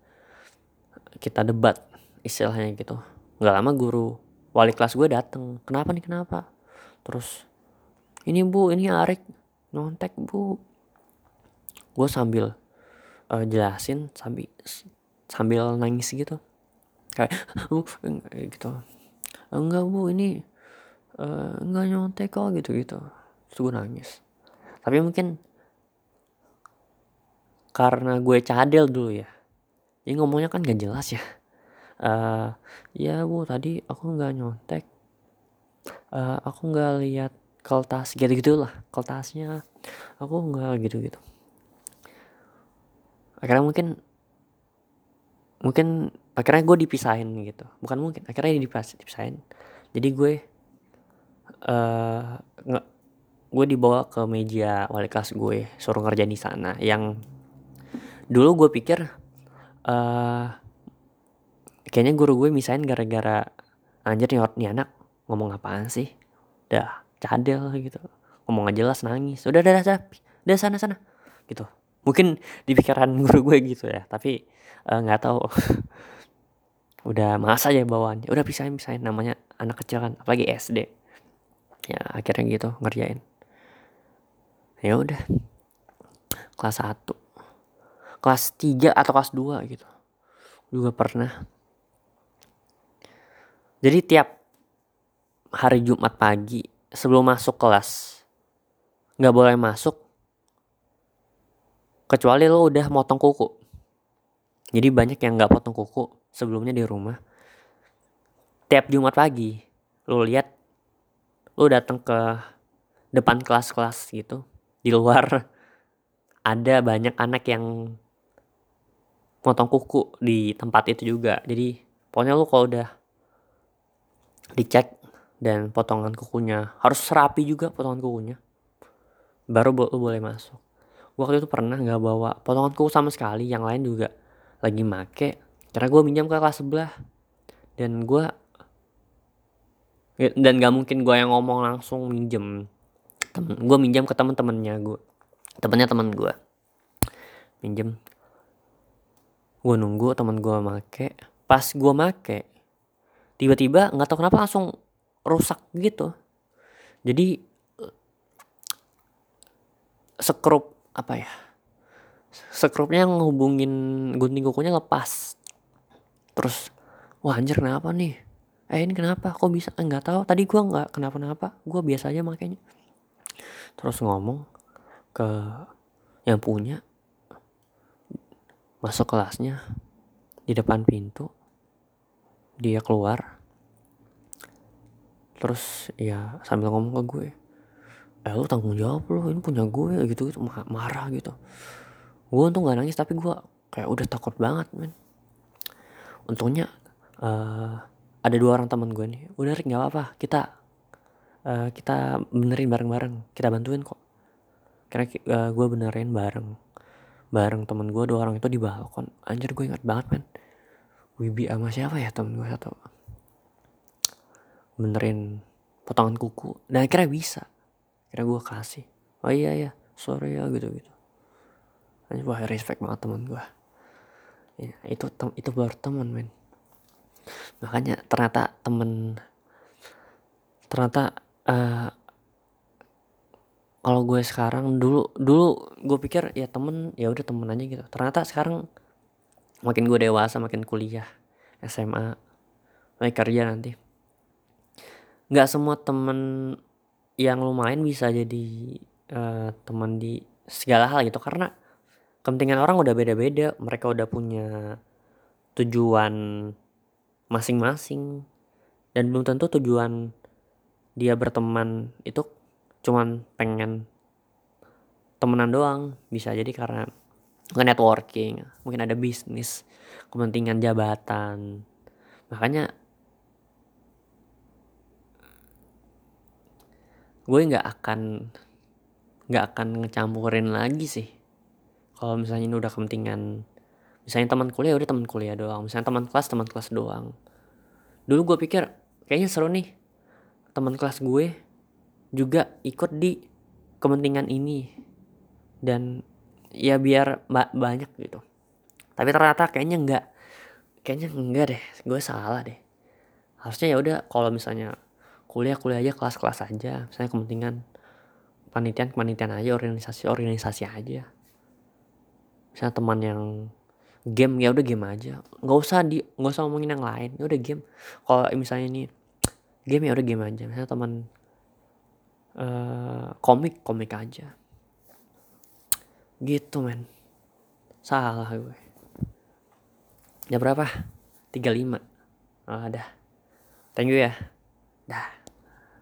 kita 1.20 1.44
debat 1.44 1.77
istilahnya 2.25 2.73
gitu 2.73 2.96
nggak 3.40 3.55
lama 3.57 3.72
guru 3.72 4.20
wali 4.53 4.76
kelas 4.76 4.94
gue 4.94 5.09
dateng. 5.09 5.59
Kenapa 5.64 5.96
nih 5.96 6.05
kenapa? 6.05 6.44
Terus 7.00 7.48
ini 8.29 8.44
bu 8.44 8.68
ini 8.68 8.92
Arik 8.92 9.24
nontek 9.72 10.12
bu. 10.14 10.61
Gue 11.96 12.07
sambil 12.07 12.53
uh, 13.33 13.44
jelasin 13.48 14.12
sambil 14.12 14.46
sambil 15.26 15.74
nangis 15.81 16.12
gitu. 16.12 16.37
Kayak 17.16 17.33
bu 17.72 17.83
gitu. 18.53 18.70
Enggak 19.48 19.85
bu 19.88 20.12
ini 20.12 20.44
uh, 21.16 21.57
enggak 21.64 21.85
nyontek 21.88 22.29
kok 22.29 22.53
gitu 22.53 22.76
gitu 22.76 23.00
terus 23.50 23.59
gue 23.64 23.72
nangis. 23.72 24.09
Tapi 24.85 25.00
mungkin 25.00 25.40
karena 27.72 28.20
gue 28.20 28.38
cadel 28.44 28.85
dulu 28.85 29.16
ya. 29.16 29.29
Ini 30.05 30.16
ngomongnya 30.16 30.53
kan 30.53 30.64
gak 30.64 30.81
jelas 30.81 31.12
ya 31.12 31.22
uh, 32.01 32.57
ya 32.97 33.23
bu 33.25 33.45
tadi 33.45 33.81
aku 33.85 34.17
nggak 34.17 34.33
nyontek. 34.37 34.85
Uh, 36.11 36.37
aku 36.43 36.75
nggak 36.75 36.93
lihat 37.07 37.33
keltas 37.61 38.17
gitu 38.19 38.33
gitulah 38.35 38.73
keltasnya 38.91 39.63
aku 40.19 40.35
nggak 40.51 40.81
gitu 40.83 40.97
gitu 41.07 41.21
akhirnya 43.41 43.65
mungkin 43.65 43.87
mungkin 45.61 46.13
akhirnya 46.37 46.65
gue 46.65 46.77
dipisahin 46.89 47.29
gitu. 47.45 47.65
Bukan 47.81 47.99
mungkin 48.01 48.23
akhirnya 48.29 48.57
dipisahin. 48.61 49.41
Jadi 49.93 50.09
gue 50.13 50.33
uh, 51.69 52.41
nggak 52.41 52.87
gue 53.51 53.67
dibawa 53.67 54.07
ke 54.07 54.23
meja 54.31 54.87
wali 54.89 55.11
kelas 55.11 55.35
gue 55.37 55.69
suruh 55.81 56.05
kerja 56.05 56.25
di 56.25 56.37
sana. 56.37 56.77
Yang 56.81 57.21
dulu 58.31 58.65
gue 58.67 58.69
pikir 58.81 59.09
uh, 59.89 60.47
kayaknya 61.90 62.14
guru 62.16 62.46
gue 62.46 62.48
misain 62.55 62.81
gara-gara 62.83 63.46
anjir 64.07 64.31
nih, 64.31 64.40
nih 64.57 64.68
anak 64.72 64.88
ngomong 65.26 65.55
apaan 65.55 65.90
sih? 65.92 66.11
Dah 66.70 67.05
cadel 67.18 67.70
gitu. 67.79 68.00
Ngomong 68.48 68.70
aja 68.70 68.87
jelas 68.87 69.03
nangis. 69.07 69.44
Udah 69.46 69.61
udah 69.62 69.83
udah, 69.83 69.98
udah 70.46 70.57
sana 70.57 70.79
sana. 70.81 70.96
Gitu. 71.50 71.66
Mungkin 72.07 72.40
di 72.64 72.72
pikiran 72.72 73.11
guru 73.26 73.53
gue 73.53 73.74
gitu 73.74 73.90
ya 73.90 74.07
tapi 74.09 74.46
Eh, 74.88 74.98
nggak 75.00 75.20
uh, 75.20 75.24
tahu. 75.24 75.40
Udah 77.11 77.40
masa 77.40 77.72
aja 77.72 77.85
bawaannya. 77.85 78.29
Udah 78.29 78.44
pisahin 78.44 78.76
pisahin. 78.76 79.05
Namanya 79.05 79.37
anak 79.61 79.85
kecil 79.85 80.05
kan 80.05 80.12
apalagi 80.20 80.48
SD 80.48 80.88
ya 81.88 82.00
akhirnya 82.12 82.44
gitu 82.48 82.68
ngerjain. 82.81 83.20
Ya 84.85 84.96
udah. 84.96 85.20
Kelas 86.57 86.81
1 86.81 87.16
kelas 88.20 88.42
3 88.61 88.92
atau 88.92 89.12
kelas 89.16 89.31
2 89.33 89.72
gitu. 89.72 89.88
Juga 90.68 90.92
pernah 90.92 91.48
jadi 93.81 93.99
tiap 94.05 94.29
hari 95.51 95.83
Jumat 95.83 96.16
pagi 96.21 96.62
sebelum 96.93 97.27
masuk 97.29 97.59
kelas 97.59 98.23
nggak 99.21 99.35
boleh 99.35 99.57
masuk 99.59 99.99
kecuali 102.07 102.47
lo 102.47 102.69
udah 102.69 102.87
motong 102.88 103.21
kuku 103.21 103.61
jadi 104.71 104.88
banyak 104.95 105.19
yang 105.19 105.35
nggak 105.35 105.51
potong 105.51 105.75
kuku 105.75 106.07
sebelumnya 106.31 106.71
di 106.71 106.87
rumah. 106.87 107.19
Tiap 108.71 108.87
Jumat 108.87 109.19
pagi, 109.19 109.59
lu 110.07 110.23
lihat, 110.23 110.47
lu 111.59 111.66
datang 111.66 111.99
ke 111.99 112.38
depan 113.11 113.43
kelas-kelas 113.43 114.14
gitu. 114.14 114.47
Di 114.81 114.95
luar 114.95 115.27
ada 116.55 116.75
banyak 116.81 117.19
anak 117.19 117.43
yang 117.51 117.99
potong 119.43 119.66
kuku 119.66 120.14
di 120.23 120.55
tempat 120.55 120.87
itu 120.95 121.19
juga. 121.19 121.43
Jadi 121.43 121.83
pokoknya 122.14 122.38
lu 122.38 122.47
kalau 122.47 122.71
udah 122.71 122.88
dicek 124.55 125.01
dan 125.41 125.73
potongan 125.73 126.13
kukunya. 126.13 126.77
Harus 126.85 127.01
rapi 127.11 127.49
juga 127.49 127.73
potongan 127.73 127.99
kukunya. 127.99 128.37
Baru 129.51 129.75
lu 129.75 129.99
boleh 129.99 130.21
masuk. 130.23 130.61
Waktu 131.19 131.43
itu 131.43 131.49
pernah 131.51 131.81
nggak 131.81 132.01
bawa 132.01 132.39
potongan 132.45 132.77
kuku 132.77 132.93
sama 132.93 133.09
sekali. 133.11 133.49
Yang 133.49 133.65
lain 133.67 133.83
juga 133.83 134.09
lagi 134.61 134.83
make. 134.85 135.29
Karena 135.73 135.89
gue 135.89 136.03
minjam 136.05 136.27
ke 136.29 136.37
kelas 136.37 136.61
sebelah. 136.61 136.93
Dan 137.75 138.05
gue 138.05 138.25
dan 140.21 140.61
gak 140.61 140.75
mungkin 140.77 141.01
gue 141.01 141.15
yang 141.17 141.33
ngomong 141.33 141.65
langsung 141.65 142.13
minjem. 142.13 142.69
Temen 143.33 143.57
gue 143.57 143.79
minjam 143.81 144.05
ke 144.05 144.13
temen-temennya 144.13 144.77
gue 144.85 145.01
temennya 145.61 145.89
temen 145.89 146.13
gue 146.13 146.33
minjem. 147.65 147.97
Gue 149.65 149.75
nunggu 149.81 150.13
temen 150.13 150.41
gue 150.41 150.57
make. 150.61 151.17
Pas 151.49 151.65
gue 151.65 151.93
make 151.97 152.45
tiba-tiba 153.40 153.88
nggak 153.96 154.05
tahu 154.05 154.20
kenapa 154.20 154.44
langsung 154.44 154.76
rusak 155.24 155.57
gitu. 155.72 156.12
Jadi 157.00 157.40
sekrup 160.20 160.76
apa 160.92 161.24
ya? 161.24 161.31
Skrupnya 162.53 163.09
yang 163.09 163.16
ngehubungin 163.16 163.72
gunting 164.20 164.44
kukunya 164.44 164.70
lepas 164.70 165.35
terus 166.37 166.68
wah 167.24 167.40
anjir 167.40 167.57
kenapa 167.57 167.88
nih? 167.96 168.20
Eh 168.68 168.85
ini 168.85 168.92
kenapa? 168.92 169.33
Kok 169.33 169.50
bisa? 169.50 169.72
Eh, 169.74 169.83
nggak 169.83 170.05
tahu. 170.07 170.20
Tadi 170.29 170.44
gua 170.46 170.62
nggak 170.62 170.88
kenapa-napa. 170.94 171.57
Gua 171.64 171.81
biasa 171.81 172.12
aja 172.12 172.20
makanya 172.20 172.61
terus 173.81 173.96
ngomong 174.05 174.44
ke 175.16 175.29
yang 176.29 176.37
punya 176.37 176.85
masuk 178.85 179.09
kelasnya 179.09 179.64
di 180.44 180.53
depan 180.53 180.85
pintu 180.85 181.33
dia 182.61 182.85
keluar. 182.85 183.40
Terus 185.40 185.88
ya 185.96 186.37
sambil 186.44 186.68
ngomong 186.68 187.01
ke 187.01 187.03
gue 187.09 187.29
eh 188.20 188.37
lu 188.37 188.44
tanggung 188.44 188.77
jawab 188.77 189.09
lu 189.09 189.33
ini 189.33 189.40
punya 189.40 189.64
gue 189.64 190.05
gitu 190.12 190.29
gitu 190.29 190.38
marah 190.68 191.09
gitu. 191.09 191.33
Gue 192.29 192.44
untung 192.53 192.68
gak 192.68 192.77
nangis 192.77 192.92
tapi 192.92 193.16
gue 193.16 193.33
kayak 193.73 193.88
udah 193.88 194.07
takut 194.07 194.37
banget 194.37 194.68
men. 194.77 194.92
Untungnya 196.29 196.68
uh, 197.25 197.81
ada 198.20 198.37
dua 198.37 198.61
orang 198.61 198.68
teman 198.68 198.92
gue 198.92 199.07
nih. 199.09 199.23
Udah 199.40 199.57
Rick 199.57 199.64
nggak 199.64 199.81
apa-apa 199.81 200.05
kita 200.20 200.53
uh, 201.49 201.68
kita 201.73 202.20
benerin 202.29 202.68
bareng-bareng. 202.68 203.14
Kita 203.33 203.49
bantuin 203.49 203.81
kok. 203.81 203.96
Karena 204.92 205.07
uh, 205.09 205.16
eh, 205.16 205.51
gue 205.57 205.66
benerin 205.73 206.11
bareng 206.12 206.49
bareng 207.31 207.62
temen 207.62 207.88
gue 207.88 208.05
dua 208.05 208.29
orang 208.29 208.37
itu 208.37 208.53
di 208.53 208.61
balkon. 208.61 209.09
Anjir 209.25 209.57
gue 209.57 209.64
ingat 209.64 209.81
banget 209.81 210.07
men 210.12 210.25
Wibi 211.20 211.52
sama 211.52 211.68
siapa 211.68 212.00
ya 212.00 212.09
temen 212.09 212.40
gue 212.40 212.48
satu? 212.48 212.72
Benerin 214.80 215.44
potongan 215.85 216.16
kuku. 216.16 216.56
Dan 216.64 216.88
akhirnya 216.88 217.12
bisa. 217.12 217.42
Akhirnya 218.09 218.24
gue 218.24 218.40
kasih. 218.40 218.85
Oh 219.20 219.28
iya 219.28 219.52
ya 219.52 219.70
sorry 220.00 220.40
ya 220.40 220.48
gitu 220.48 220.72
gitu 220.72 220.90
wah 222.24 222.40
respect 222.48 222.80
banget 222.83 223.04
teman 223.04 223.22
gue 223.28 223.44
ya, 224.59 224.74
itu 224.88 225.06
tem 225.12 225.30
itu 225.37 225.50
baru 225.54 225.72
teman 225.78 226.09
men. 226.12 226.28
Makanya 227.64 228.02
ternyata 228.09 228.52
temen 228.61 229.16
ternyata 230.68 231.16
uh, 231.48 231.88
kalau 233.80 234.02
gue 234.04 234.20
sekarang 234.20 234.76
dulu 234.76 235.09
dulu 235.16 235.72
gue 235.80 235.98
pikir 236.04 236.37
ya 236.37 236.44
temen 236.44 236.92
ya 237.00 237.09
udah 237.09 237.25
temen 237.25 237.48
aja 237.48 237.64
gitu. 237.64 237.85
Ternyata 237.88 238.27
sekarang 238.29 238.68
makin 239.61 239.85
gue 239.88 239.98
dewasa 240.08 240.40
makin 240.40 240.65
kuliah 240.65 241.06
SMA 241.65 242.17
makin 243.00 243.15
kerja 243.17 243.42
nanti. 243.48 243.73
Nggak 245.33 245.48
semua 245.48 245.81
temen 245.81 246.52
yang 247.17 247.40
lumayan 247.40 247.81
bisa 247.85 248.08
jadi 248.13 248.77
uh, 249.13 249.52
teman 249.65 249.96
di 249.96 250.21
segala 250.48 250.88
hal 250.88 251.08
gitu. 251.08 251.21
Karena 251.21 251.48
kepentingan 252.21 252.61
orang 252.61 252.77
udah 252.77 252.92
beda-beda. 252.92 253.56
Mereka 253.56 253.92
udah 253.92 254.06
punya 254.08 254.77
tujuan 255.56 256.15
masing-masing. 257.33 258.25
Dan 258.92 259.15
belum 259.15 259.23
tentu 259.23 259.46
tujuan 259.48 260.11
dia 260.98 261.15
berteman 261.15 261.94
itu 262.02 262.27
cuman 262.85 263.25
pengen 263.40 263.88
temenan 265.23 265.52
doang. 265.52 265.81
Bisa 266.13 266.37
jadi 266.37 266.50
karena 266.52 266.85
mungkin 267.51 267.67
networking 267.67 268.35
mungkin 268.63 268.81
ada 268.87 268.94
bisnis 268.94 269.67
kepentingan 270.11 270.63
jabatan. 270.63 271.67
Makanya 272.31 272.75
gue 277.27 277.40
nggak 277.46 277.67
akan 277.79 278.31
nggak 279.31 279.44
akan 279.55 279.69
ngecampurin 279.87 280.51
lagi 280.51 280.87
sih. 280.90 281.09
Kalau 281.94 282.19
misalnya 282.19 282.51
ini 282.51 282.57
udah 282.59 282.71
kepentingan 282.71 283.21
misalnya 284.03 284.29
teman 284.33 284.51
kuliah 284.51 284.75
udah 284.75 284.88
teman 284.90 285.07
kuliah 285.07 285.38
doang. 285.38 285.67
Misalnya 285.67 285.87
teman 285.87 286.05
kelas 286.11 286.27
teman 286.27 286.46
kelas 286.51 286.75
doang. 286.75 287.15
Dulu 288.11 288.35
gue 288.35 288.37
pikir 288.46 288.67
kayaknya 289.07 289.31
seru 289.31 289.46
nih 289.46 289.71
teman 290.51 290.75
kelas 290.75 290.98
gue 290.98 291.35
juga 292.11 292.51
ikut 292.67 292.90
di 292.98 293.23
kepentingan 293.79 294.27
ini. 294.27 294.67
Dan 295.61 296.03
ya 296.51 296.77
biar 296.77 297.23
ba 297.31 297.48
banyak 297.55 297.90
gitu. 297.98 298.21
Tapi 298.94 299.09
ternyata 299.15 299.48
kayaknya 299.48 299.77
enggak 299.79 300.05
kayaknya 300.83 301.09
enggak 301.15 301.46
deh 301.57 301.63
gue 301.87 302.01
salah 302.03 302.42
deh. 302.42 302.59
Harusnya 303.40 303.73
ya 303.73 303.77
udah 303.81 303.96
kalau 304.11 304.29
misalnya 304.29 304.77
kuliah 305.31 305.57
kuliah 305.57 305.81
aja 305.81 305.94
kelas 305.94 306.19
kelas 306.19 306.42
aja 306.44 306.90
misalnya 306.90 307.09
kepentingan 307.09 307.55
panitian 308.51 308.90
kepanitiaan 308.90 309.33
aja 309.38 309.51
organisasi 309.55 310.11
organisasi 310.11 310.67
aja. 310.67 311.07
Misalnya 312.51 312.75
teman 312.75 312.98
yang 313.01 313.21
game 314.05 314.42
ya 314.42 314.51
udah 314.51 314.65
game 314.67 314.85
aja. 314.85 315.23
Nggak 315.40 315.59
usah 315.59 315.87
di 315.87 316.03
nggak 316.03 316.33
usah 316.35 316.42
ngomongin 316.44 316.75
yang 316.75 316.85
lain 316.85 317.11
ya 317.17 317.25
udah 317.31 317.38
game. 317.40 317.63
Kalau 318.05 318.27
misalnya 318.35 318.67
ini 318.69 318.83
game 319.65 319.87
ya 319.87 319.92
udah 319.94 320.05
game 320.05 320.23
aja. 320.27 320.42
Misalnya 320.51 320.69
teman 320.69 320.92
uh, 322.35 323.15
komik 323.23 323.63
komik 323.63 323.94
aja 323.94 324.40
gitu 326.21 326.62
men. 326.64 326.85
Salah 327.81 328.29
gue. 328.29 328.56
Jam 330.29 330.38
berapa? 330.38 330.68
35 331.33 331.81
oh, 332.46 332.66
dah. 332.71 332.87
Thank 333.75 333.90
you 333.90 333.98
ya. 333.98 334.12
Dah 334.87 335.19